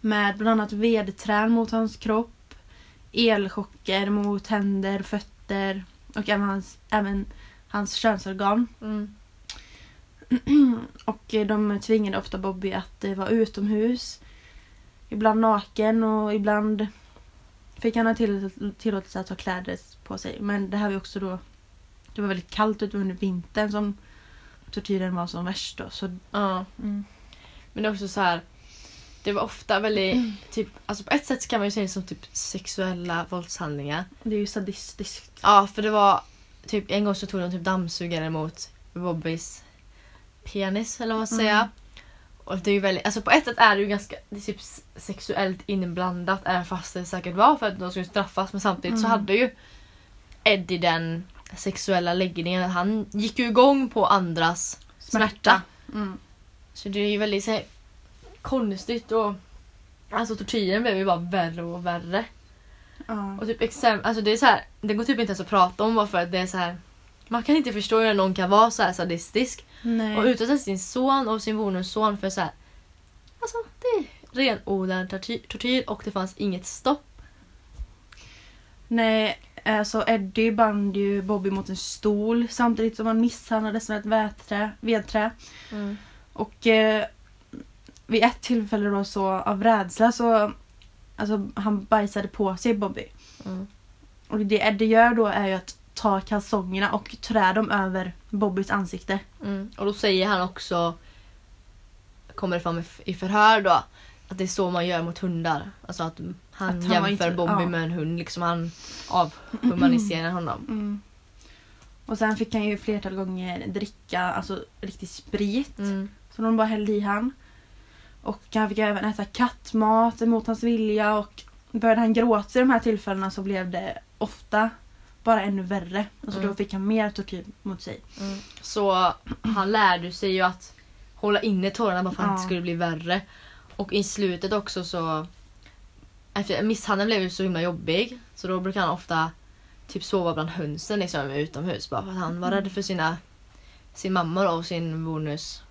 Med 0.00 0.36
bland 0.38 0.60
annat 0.60 0.72
vedträn 0.72 1.50
mot 1.52 1.70
hans 1.70 1.96
kropp, 1.96 2.54
elchocker 3.12 4.10
mot 4.10 4.46
händer, 4.46 5.02
fötter 5.02 5.84
och 6.14 6.28
även 6.28 6.48
hans, 6.48 6.78
även 6.90 7.26
hans 7.68 7.94
könsorgan. 7.94 8.68
Mm. 8.80 9.14
Och 11.04 11.34
eh, 11.34 11.46
de 11.46 11.80
tvingade 11.80 12.18
ofta 12.18 12.38
Bobby 12.38 12.72
att 12.72 13.04
eh, 13.04 13.14
vara 13.14 13.28
utomhus. 13.28 14.20
Ibland 15.08 15.40
naken 15.40 16.04
och 16.04 16.34
ibland 16.34 16.86
fick 17.78 17.96
han 17.96 18.06
ha 18.06 18.14
till, 18.14 18.50
tillåtelse 18.78 19.20
att 19.20 19.28
ha 19.28 19.36
kläder 19.36 19.78
på 20.04 20.18
sig. 20.18 20.36
Men 20.40 20.70
det 20.70 20.76
här 20.76 20.88
var 20.90 20.96
också 20.96 21.20
då... 21.20 21.38
Det 22.14 22.20
var 22.20 22.28
väldigt 22.28 22.50
kallt 22.50 22.82
ute 22.82 22.96
under 22.98 23.14
vintern 23.14 23.70
som 23.70 23.96
tortyren 24.70 25.14
var 25.14 25.26
som 25.26 25.44
värst 25.44 25.78
då. 25.78 25.90
Så, 25.90 26.16
Ja. 26.30 26.64
mm. 26.78 27.04
Men 27.72 27.86
också 27.86 28.08
så 28.08 28.20
här. 28.20 28.40
Det 29.22 29.32
var 29.32 29.42
ofta 29.42 29.80
väldigt, 29.80 30.16
typ, 30.50 30.68
alltså 30.86 31.04
på 31.04 31.10
ett 31.10 31.26
sätt 31.26 31.48
kan 31.48 31.60
man 31.60 31.66
ju 31.66 31.70
se 31.70 31.80
det 31.80 31.88
som 31.88 32.02
typ 32.02 32.26
sexuella 32.32 33.26
våldshandlingar. 33.28 34.04
Det 34.22 34.34
är 34.34 34.40
ju 34.40 34.46
sadistiskt. 34.46 35.40
Ja, 35.42 35.68
för 35.74 35.82
det 35.82 35.90
var 35.90 36.20
typ 36.66 36.84
en 36.88 37.04
gång 37.04 37.14
så 37.14 37.26
tog 37.26 37.40
de 37.40 37.50
typ 37.50 37.62
dammsugare 37.62 38.30
mot 38.30 38.70
Bobbys 38.92 39.63
penis 40.44 41.00
eller 41.00 41.14
vad 41.14 41.20
man 41.20 41.26
ska 41.26 41.36
säga. 41.36 41.68
Och 42.44 42.58
det 42.58 42.70
är 42.70 42.74
ju 42.74 42.80
väldigt, 42.80 43.06
alltså 43.06 43.22
på 43.22 43.30
ett 43.30 43.44
sätt 43.44 43.58
är 43.58 43.76
det 43.76 43.82
ju 43.82 43.88
ganska 43.88 44.16
det 44.30 44.40
typ 44.40 44.60
sexuellt 44.96 45.60
inblandat 45.66 46.40
även 46.44 46.64
fast 46.64 46.94
det 46.94 47.04
säkert 47.04 47.34
var 47.34 47.56
för 47.56 47.66
att 47.66 47.78
de 47.78 47.90
skulle 47.90 48.04
straffas 48.04 48.52
men 48.52 48.60
samtidigt 48.60 49.00
så 49.00 49.06
Mm. 49.06 49.10
hade 49.10 49.32
ju 49.34 49.50
Eddie 50.44 50.78
den 50.78 51.24
sexuella 51.56 52.14
läggningen. 52.14 52.70
Han 52.70 53.06
gick 53.10 53.38
ju 53.38 53.46
igång 53.46 53.88
på 53.88 54.06
andras 54.06 54.80
smärta. 54.98 55.62
Mm. 55.94 56.18
Så 56.74 56.88
det 56.88 57.00
är 57.00 57.10
ju 57.10 57.18
väldigt 57.18 57.44
så 57.44 57.50
här, 57.50 57.64
konstigt 58.42 59.12
och 59.12 59.34
alltså 60.10 60.36
tortyren 60.36 60.82
blev 60.82 60.96
ju 60.96 61.04
bara 61.04 61.16
värre 61.16 61.62
och 61.62 61.86
värre. 61.86 62.24
Ja. 63.06 63.38
Och 63.40 63.46
typ 63.46 63.62
exempel, 63.62 64.06
alltså 64.06 64.22
det 64.22 64.32
är 64.32 64.36
så 64.36 64.46
här, 64.46 64.64
det 64.80 64.94
går 64.94 65.04
typ 65.04 65.18
inte 65.18 65.30
ens 65.30 65.40
att 65.40 65.48
prata 65.48 65.84
om 65.84 65.94
bara 65.94 66.06
för 66.06 66.18
att 66.18 66.32
det 66.32 66.38
är 66.38 66.46
så 66.46 66.56
här. 66.58 66.76
Man 67.28 67.42
kan 67.42 67.56
inte 67.56 67.72
förstå 67.72 68.00
hur 68.00 68.14
någon 68.14 68.34
kan 68.34 68.50
vara 68.50 68.70
så 68.70 68.82
här 68.82 68.92
sadistisk 68.92 69.64
Nej. 69.82 70.16
och 70.16 70.24
utsätta 70.24 70.58
sin 70.58 70.78
son 70.78 71.28
och 71.28 71.42
sin 71.42 71.56
bonusson 71.56 72.18
för 72.18 72.30
så 72.30 72.40
här. 72.40 72.50
Alltså 73.40 73.56
det 73.80 73.86
är 73.86 74.06
renodlad 74.34 75.10
tortyr, 75.48 75.84
och 75.86 76.02
det 76.04 76.10
fanns 76.10 76.34
inget 76.36 76.66
stopp. 76.66 77.22
Nej, 78.88 79.38
alltså 79.64 80.04
Eddie 80.06 80.52
band 80.52 80.96
ju 80.96 81.22
Bobby 81.22 81.50
mot 81.50 81.68
en 81.68 81.76
stol 81.76 82.48
samtidigt 82.50 82.96
som 82.96 83.06
han 83.06 83.20
misshandlades 83.20 83.88
med 83.88 83.98
ett 83.98 84.06
väträ, 84.06 84.70
vedträ. 84.80 85.30
Och 86.32 86.66
eh, 86.66 87.04
vid 88.06 88.24
ett 88.24 88.40
tillfälle 88.40 88.90
då 88.90 89.04
så 89.04 89.26
av 89.26 89.62
rädsla 89.62 90.12
så 90.12 90.52
alltså 91.16 91.48
han 91.54 91.84
bajsade 91.84 92.28
på 92.28 92.56
sig 92.56 92.74
Bobby. 92.74 93.04
Mm. 93.44 93.66
Och 94.28 94.38
det 94.38 94.60
Eddie 94.60 94.86
gör 94.86 95.14
då 95.14 95.26
är 95.26 95.46
ju 95.46 95.54
att 95.54 95.78
ta 95.94 96.20
kalsongerna 96.20 96.92
och 96.92 97.16
trä 97.20 97.52
dem 97.52 97.70
över 97.70 98.12
Bobbys 98.30 98.70
ansikte. 98.70 99.18
Mm. 99.42 99.70
Och 99.76 99.84
då 99.86 99.92
säger 99.92 100.26
han 100.26 100.40
också, 100.42 100.94
kommer 102.34 102.56
det 102.56 102.62
fram 102.62 102.82
i- 103.04 103.14
förhör 103.14 103.60
då, 103.60 103.70
att 104.28 104.38
det 104.38 104.44
är 104.44 104.48
så 104.48 104.70
man 104.70 104.86
gör 104.86 105.02
mot 105.02 105.18
hundar. 105.18 105.70
Alltså 105.86 106.02
att 106.02 106.18
han, 106.50 106.68
Att 106.68 106.74
han 106.74 106.92
jämför 106.92 107.10
inte- 107.10 107.30
Bobby 107.30 107.52
ja. 107.62 107.66
med 107.68 107.82
en 107.82 107.90
hund. 107.90 108.18
Liksom 108.18 108.42
han 108.42 108.70
avhumaniserar 109.08 110.30
honom. 110.30 110.64
Mm. 110.68 111.00
Och 112.06 112.18
sen 112.18 112.36
fick 112.36 112.54
han 112.54 112.64
ju 112.64 112.78
flertal 112.78 113.14
gånger 113.14 113.66
dricka 113.66 114.20
alltså 114.20 114.64
riktig 114.80 115.08
sprit. 115.08 115.78
Mm. 115.78 116.08
Som 116.34 116.44
de 116.44 116.56
bara 116.56 116.66
hällde 116.66 116.92
i 116.92 117.00
han. 117.00 117.32
Och 118.22 118.42
han 118.54 118.68
fick 118.68 118.78
även 118.78 119.04
äta 119.04 119.24
kattmat 119.24 120.22
emot 120.22 120.46
hans 120.46 120.62
vilja 120.62 121.14
och 121.18 121.42
började 121.70 122.00
han 122.00 122.12
gråta 122.12 122.58
i 122.58 122.62
de 122.62 122.70
här 122.70 122.80
tillfällena 122.80 123.30
så 123.30 123.42
blev 123.42 123.70
det 123.70 123.98
ofta 124.18 124.70
bara 125.24 125.42
ännu 125.42 125.62
värre. 125.62 126.06
Alltså 126.22 126.38
Mm. 126.40 126.50
då 126.50 126.56
fick 126.56 126.72
han 126.72 126.86
mer 126.86 127.10
tortyr 127.10 127.44
mot 127.62 127.82
sig. 127.82 128.00
Mm. 128.20 128.38
Så 128.60 129.12
han 129.42 129.72
lärde 129.72 130.12
sig 130.12 130.32
ju 130.32 130.40
att 130.40 130.74
hålla 131.14 131.40
inne 131.42 131.70
tårarna 131.70 132.02
bara 132.02 132.14
för 132.14 132.22
att 132.22 132.28
det 132.28 132.30
Ja. 132.30 132.34
inte 132.34 132.44
skulle 132.46 132.60
bli 132.60 132.74
värre. 132.74 133.20
Och 133.76 133.92
i 133.92 134.04
slutet 134.04 134.52
också 134.52 134.84
så... 134.84 135.26
Efter, 136.34 136.62
misshandeln 136.62 137.06
blev 137.06 137.22
ju 137.22 137.30
så 137.30 137.42
himla 137.42 137.60
jobbig. 137.62 138.18
Så 138.34 138.48
då 138.48 138.60
brukar 138.60 138.80
han 138.80 138.90
ofta 138.90 139.30
typ 139.88 140.04
sova 140.04 140.34
bland 140.34 140.48
hönsen 140.48 140.98
liksom, 141.00 141.30
utomhus. 141.30 141.90
Bara 141.90 142.02
för 142.02 142.10
att 142.10 142.16
han 142.16 142.40
var 142.40 142.50
rädd 142.50 142.72
för 142.72 142.82
sina, 142.82 143.16
sin 143.94 144.12
mamma 144.12 144.44
då, 144.44 144.50
och 144.50 144.66
sin 144.66 145.04
bonus 145.04 145.62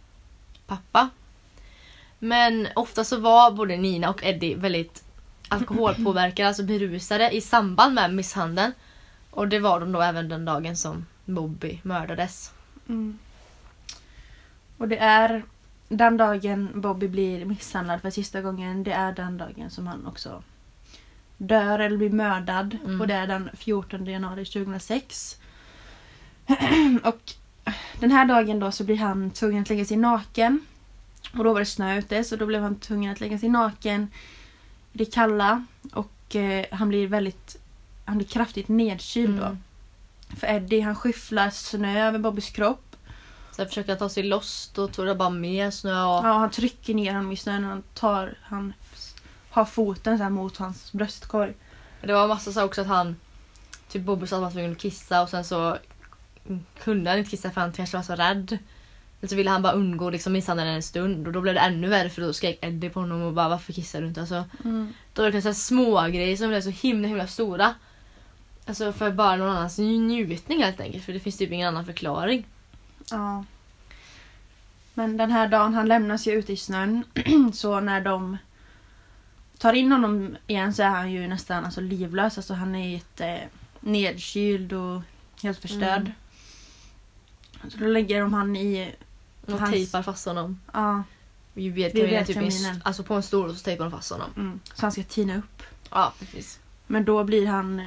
pappa. 0.68 1.10
Men 2.20 2.68
ofta 2.76 3.04
så 3.04 3.18
var 3.18 3.52
både 3.52 3.78
Nina 3.78 4.10
och 4.10 4.24
Eddie 4.24 4.56
väldigt 4.56 5.04
alkoholpåverkade, 5.48 6.48
alltså 6.48 6.64
berusade 6.64 7.32
i 7.32 7.42
samband 7.42 7.94
med 7.96 8.14
misshandeln. 8.14 8.72
Och 9.34 9.48
det 9.48 9.60
var 9.60 9.80
de 9.80 9.92
då 9.92 10.02
även 10.02 10.30
den 10.30 10.46
dagen 10.46 10.78
som 10.78 11.06
Bobby 11.26 11.80
mördades. 11.84 12.52
Mm. 12.88 13.18
Och 14.78 14.88
det 14.88 14.98
är 14.98 15.44
den 15.90 16.18
dagen 16.18 16.70
Bobby 16.82 17.08
blir 17.08 17.46
misshandlad 17.46 18.02
för 18.02 18.10
sista 18.10 18.42
gången. 18.42 18.84
Det 18.84 18.92
är 18.92 19.12
den 19.12 19.38
dagen 19.38 19.70
som 19.70 19.88
han 19.88 20.06
också 20.06 20.44
dör 21.38 21.80
eller 21.80 21.98
blir 21.98 22.10
mördad. 22.10 22.78
Mm. 22.86 23.02
Och 23.02 23.08
det 23.08 23.14
är 23.14 23.28
den 23.28 23.50
14 23.54 24.06
januari 24.06 24.46
2006. 24.46 25.38
och 27.04 27.34
den 28.00 28.12
här 28.12 28.26
dagen 28.26 28.60
då 28.60 28.72
så 28.72 28.84
blir 28.84 28.98
han 28.98 29.32
tvungen 29.32 29.62
att 29.62 29.70
lägga 29.70 29.86
sig 29.86 29.98
naken. 29.98 30.66
Och 31.38 31.44
då 31.44 31.54
var 31.54 31.60
det 31.60 31.66
snö 31.66 31.98
ute 31.98 32.24
så 32.24 32.36
då 32.36 32.46
blev 32.46 32.62
han 32.62 32.76
tvungen 32.76 33.12
att 33.12 33.20
lägga 33.20 33.40
sig 33.40 33.50
naken 33.50 34.08
i 34.94 34.98
det 34.98 35.14
kalla. 35.14 35.66
Och 35.94 36.36
eh, 36.36 36.66
han 36.72 36.90
blir 36.90 37.08
väldigt 37.08 37.63
han 38.06 38.18
blir 38.18 38.28
kraftigt 38.28 38.68
nedkyld 38.68 39.40
då. 39.40 39.46
Mm. 39.46 39.58
För 40.38 40.48
Eddie 40.48 40.82
han 40.82 40.96
skyfflar 40.96 41.50
snö 41.50 42.08
över 42.08 42.20
Bobbys 42.20 42.50
kropp. 42.50 42.96
Sen 43.56 43.68
försökte 43.68 43.92
han 43.92 44.00
ta 44.00 44.10
sig 44.10 44.24
loss, 44.24 44.72
då 44.76 44.88
tog 44.88 45.06
det 45.06 45.16
bara 45.16 45.30
mer 45.30 45.72
snö 45.72 46.04
och... 46.04 46.26
Ja, 46.26 46.34
han 46.34 46.52
trycker 46.52 46.94
ner 46.94 47.14
honom 47.14 47.32
i 47.32 47.38
snön 47.38 47.64
och 47.64 47.70
han 47.70 47.84
tar, 47.94 48.38
han 48.42 48.74
har 49.50 49.66
foten 49.66 50.18
så 50.18 50.24
här 50.24 50.30
mot 50.30 50.58
hans 50.58 50.92
bröstkorg. 50.92 51.54
Det 52.02 52.14
var 52.14 52.28
massa 52.28 52.52
så 52.52 52.64
också 52.64 52.82
att 52.82 52.88
han... 52.88 53.16
Typ 53.90 54.02
Bobby 54.02 54.28
sa 54.28 54.36
att 54.36 54.42
han 54.42 54.44
var 54.44 54.52
tvungen 54.52 54.72
att 54.72 54.78
kissa 54.78 55.22
och 55.22 55.30
sen 55.30 55.44
så 55.44 55.78
kunde 56.84 57.10
han 57.10 57.20
inte 57.20 57.32
kissa 57.32 57.52
för 57.52 57.62
han 57.62 57.72
kanske 57.72 57.98
var 57.98 58.04
så 58.04 58.16
rädd. 58.16 58.58
Eller 59.20 59.30
så 59.30 59.36
ville 59.36 59.50
han 59.50 59.62
bara 59.62 59.74
undgå 59.74 60.10
liksom 60.10 60.34
misshandeln 60.34 60.70
en 60.70 60.84
stund 60.84 61.28
och 61.28 61.34
då 61.34 61.42
blev 61.42 61.54
det 61.54 61.60
ännu 61.60 61.88
värre 61.88 62.10
för 62.10 62.22
då 62.22 62.34
skrek 62.34 62.60
Eddie 62.62 62.90
på 62.90 63.00
honom 63.00 63.22
och 63.22 63.34
bara 63.34 63.50
varför 63.50 63.74
kissar 63.74 64.02
du 64.02 64.08
inte? 64.08 64.22
Alltså, 64.22 64.44
då 65.14 65.22
var 65.22 65.32
det 65.32 65.54
små 65.54 66.02
grejer 66.02 66.38
som 66.38 66.48
blev 66.48 66.62
så 66.62 66.70
himla 66.70 67.08
himla 67.08 67.28
stora. 67.28 67.74
Alltså 68.66 68.94
för 68.94 69.12
bara 69.12 69.36
någon 69.36 69.50
annans 69.50 69.78
njutning 69.78 70.64
helt 70.64 70.80
enkelt 70.80 71.06
för 71.06 71.14
det 71.14 71.20
finns 71.20 71.38
typ 71.38 71.52
ingen 71.52 71.68
annan 71.68 71.86
förklaring. 71.86 72.46
Ja. 73.12 73.46
Men 74.94 75.18
den 75.18 75.32
här 75.32 75.48
dagen, 75.48 75.74
han 75.74 75.88
lämnas 75.88 76.28
ju 76.28 76.32
ute 76.32 76.54
i 76.54 76.58
snön. 76.58 77.04
så 77.54 77.80
när 77.80 78.02
de 78.02 78.38
tar 79.58 79.74
in 79.74 79.92
honom 79.92 80.38
igen 80.48 80.74
så 80.74 80.84
är 80.84 80.90
han 80.90 81.12
ju 81.12 81.28
nästan 81.28 81.66
alltså, 81.66 81.82
livlös. 81.82 82.38
Alltså 82.38 82.54
han 82.54 82.76
är 82.76 82.90
jätte 82.90 83.42
nedkyld 83.80 84.74
och 84.74 85.02
helt 85.44 85.60
förstörd. 85.60 86.02
Mm. 86.02 87.72
Så 87.72 87.78
då 87.78 87.86
lägger 87.88 88.22
de 88.22 88.34
han 88.34 88.56
i... 88.56 88.96
Och 89.46 89.60
Hans- 89.60 89.72
tejpar 89.72 90.04
fast 90.04 90.26
honom. 90.26 90.60
Ja, 90.74 91.04
Vid 91.54 91.74
vedkaminen, 91.74 92.26
typ 92.26 92.38
en, 92.38 92.82
alltså 92.84 93.04
på 93.04 93.14
en 93.14 93.24
stol 93.24 93.50
och 93.50 93.56
så 93.56 93.64
tejpar 93.64 93.86
de 93.86 93.92
fast 93.92 94.12
honom. 94.12 94.30
mm, 94.36 94.60
så 94.74 94.82
han 94.82 94.92
ska 94.92 95.04
tina 95.04 95.38
upp. 95.38 95.64
Ja, 95.92 96.14
precis. 96.20 96.60
Men 96.88 97.06
då 97.06 97.24
blir 97.24 97.48
han... 97.48 97.86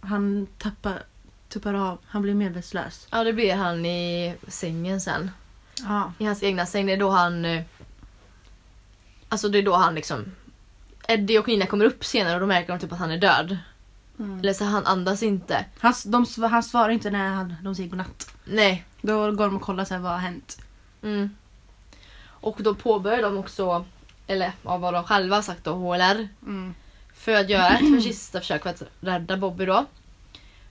Han 0.00 0.46
tappar... 0.58 1.02
Tuppar 1.48 1.74
av. 1.74 1.98
Han 2.06 2.22
blir 2.22 2.34
medvetslös. 2.34 3.08
Ja, 3.10 3.24
det 3.24 3.32
blir 3.32 3.54
han 3.54 3.86
i 3.86 4.34
sängen 4.48 5.00
sen. 5.00 5.30
Ja. 5.82 6.12
I 6.18 6.24
hans 6.24 6.42
egna 6.42 6.66
säng. 6.66 6.86
Det 6.86 6.92
är 6.92 6.96
då 6.96 7.10
han... 7.10 7.44
eh, 7.44 7.62
Alltså 9.28 9.48
det 9.48 9.58
är 9.58 9.62
då 9.62 9.74
han 9.74 9.94
liksom... 9.94 10.24
Eddie 11.08 11.38
och 11.38 11.48
Nina 11.48 11.66
kommer 11.66 11.84
upp 11.84 12.04
senare 12.04 12.34
och 12.34 12.40
då 12.40 12.46
märker 12.46 12.72
de 12.72 12.78
typ 12.78 12.92
att 12.92 12.98
han 12.98 13.10
är 13.10 13.18
död. 13.18 13.58
Mm. 14.18 14.38
Eller 14.40 14.52
så 14.52 14.64
han 14.64 14.86
andas 14.86 15.22
inte. 15.22 15.64
Han, 15.78 15.94
de, 16.04 16.26
han 16.50 16.62
svarar 16.62 16.88
inte 16.88 17.10
när 17.10 17.28
han, 17.30 17.54
de 17.62 17.74
säger 17.74 17.88
godnatt. 17.88 18.34
Nej. 18.44 18.84
Då 19.02 19.32
går 19.32 19.44
de 19.44 19.56
och 19.56 19.62
kollar 19.62 19.84
så 19.84 19.94
här, 19.94 20.00
vad 20.00 20.12
har 20.12 20.18
hänt. 20.18 20.62
Mm. 21.02 21.30
Och 22.22 22.56
då 22.62 22.74
påbörjar 22.74 23.22
de 23.22 23.38
också, 23.38 23.84
eller 24.26 24.52
av 24.62 24.80
vad 24.80 24.94
de 24.94 25.04
själva 25.04 25.36
har 25.36 25.42
sagt 25.42 25.64
då, 25.64 25.72
HLR. 25.74 26.28
Mm. 26.42 26.74
För 27.20 27.32
att 27.32 27.50
göra 27.50 27.78
ett 27.78 28.02
sista 28.02 28.40
försök 28.40 28.62
för 28.62 28.70
att 28.70 28.82
rädda 29.00 29.36
Bobby 29.36 29.66
då. 29.66 29.86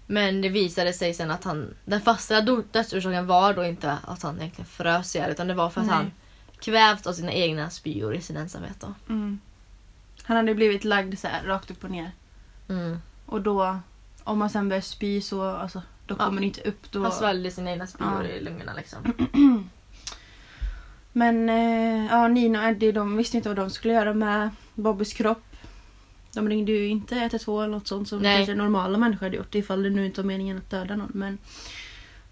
Men 0.06 0.42
det 0.42 0.50
visade 0.50 0.94
sig 0.94 1.14
sen 1.14 1.32
att 1.32 1.44
han, 1.44 1.74
den 1.86 2.02
fasta 2.02 2.42
dödsorsaken 2.42 3.28
var 3.28 3.54
då 3.54 3.66
inte 3.66 3.98
att 4.08 4.24
han 4.24 4.38
egentligen 4.38 4.66
frös 4.66 5.16
ihjäl 5.16 5.32
utan 5.32 5.48
det 5.48 5.54
var 5.54 5.70
för 5.70 5.82
att 5.82 5.88
Nej. 5.88 5.96
han 5.96 6.12
kvävt 6.60 7.08
av 7.08 7.14
sina 7.14 7.32
egna 7.32 7.70
spyor 7.70 8.16
i 8.16 8.22
sin 8.22 8.38
ensamhet 8.38 8.76
då. 8.80 8.94
Mm. 9.10 9.40
Han 10.24 10.38
hade 10.38 10.56
blivit 10.56 10.84
lagd 10.84 11.20
så 11.20 11.28
här, 11.28 11.44
rakt 11.44 11.72
upp 11.72 11.84
och 11.84 11.92
ner. 11.92 12.12
Mm. 12.70 13.02
Och 13.26 13.42
då, 13.42 13.80
om 14.24 14.40
man 14.40 14.50
sen 14.50 14.70
börjar 14.70 14.82
spy 14.82 15.22
så, 15.22 15.44
alltså, 15.44 15.82
då 16.08 16.16
Ja. 16.20 16.26
kommer 16.26 16.42
det 16.42 16.48
inte 16.48 16.62
upp. 16.62 16.92
Då... 16.92 17.04
Han 17.04 17.12
svalde 17.12 17.52
sina 17.52 17.72
egna 17.72 17.88
spyor 17.88 18.24
Ja. 18.24 18.30
i 18.30 18.44
lungorna 18.44 18.74
liksom. 18.74 19.14
Men 21.14 21.50
eh, 21.50 22.06
ja, 22.12 22.28
Nina 22.28 22.60
och 22.60 22.70
Eddie 22.70 22.92
de 22.92 23.18
visste 23.18 23.38
inte 23.38 23.50
vad 23.50 23.56
de 23.56 23.70
skulle 23.70 23.94
göra 23.94 24.14
med 24.14 24.50
Bobbys 24.76 25.14
kropp. 25.14 25.49
De 26.34 26.50
ringde 26.50 26.72
ju 26.72 26.88
inte 26.88 27.16
112 27.16 27.64
eller 27.64 27.72
något 27.72 27.88
sånt 27.88 28.08
som 28.08 28.20
Nej. 28.20 28.38
kanske 28.38 28.56
normala 28.56 28.98
människor 28.98 29.26
hade 29.26 29.38
gjort 29.38 29.56
ifall 29.56 29.84
det 29.84 29.90
nu 29.90 30.06
inte 30.06 30.22
var 30.22 30.28
meningen 30.28 30.58
att 30.58 30.70
döda 30.70 30.96
någon. 30.96 31.12
Men 31.14 31.38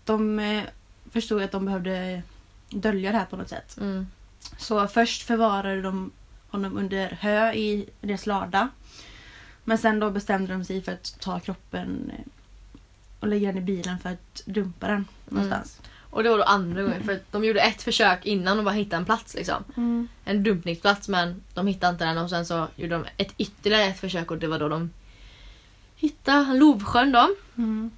de 0.06 0.40
eh, 0.40 0.64
förstod 1.12 1.42
att 1.42 1.52
de 1.52 1.66
behövde 1.66 2.22
dölja 2.70 3.12
det 3.12 3.18
här 3.18 3.26
på 3.26 3.38
något 3.38 3.50
sätt. 3.50 3.78
Mm. 3.78 4.08
Så 4.58 4.88
först 4.88 5.22
förvarade 5.22 5.82
de 5.82 6.12
honom 6.48 6.78
under 6.78 7.10
hö 7.10 7.54
i 7.54 7.90
deras 8.02 8.26
lada. 8.26 8.70
Men 9.64 9.78
sen 9.78 10.00
då 10.00 10.10
bestämde 10.10 10.54
de 10.54 10.64
sig 10.66 10.82
för 10.82 10.92
att 10.92 11.20
ta 11.20 11.40
kroppen 11.40 12.12
eh, 12.18 12.26
och 13.20 13.28
lägga 13.28 13.48
den 13.48 13.58
i 13.58 13.66
bilen 13.66 14.00
för 14.00 14.10
att 14.10 14.42
dumpa 14.46 14.88
den 14.88 15.06
någonstans. 15.26 15.82
Och 16.10 16.24
det 16.24 16.30
var 16.30 16.38
då 16.38 16.44
andra 16.44 16.84
gången 16.84 17.04
för 17.04 17.20
de 17.32 17.46
gjorde 17.46 17.62
ett 17.62 17.82
försök 17.82 18.26
innan 18.26 18.58
och 18.58 18.66
bara 18.66 18.76
hittade 18.76 18.96
en 18.96 19.06
plats 19.06 19.36
liksom. 19.36 19.64
Mm. 19.78 20.08
En 20.26 20.44
dumpningsplats 20.44 21.08
men 21.08 21.44
de 21.54 21.68
hittade 21.68 21.92
inte 21.94 22.06
den 22.06 22.18
och 22.18 22.30
sen 22.30 22.46
så 22.46 22.68
gjorde 22.76 22.96
de 22.96 23.06
ett 23.18 23.34
ytterligare 23.38 23.84
ett 23.84 24.00
försök 24.00 24.32
och 24.32 24.38
det 24.38 24.48
var 24.48 24.60
då 24.60 24.70
de 24.70 24.90
hittade 25.96 26.54
Lovsjön 26.54 27.12
då. 27.12 27.30
Mm. 27.58 27.92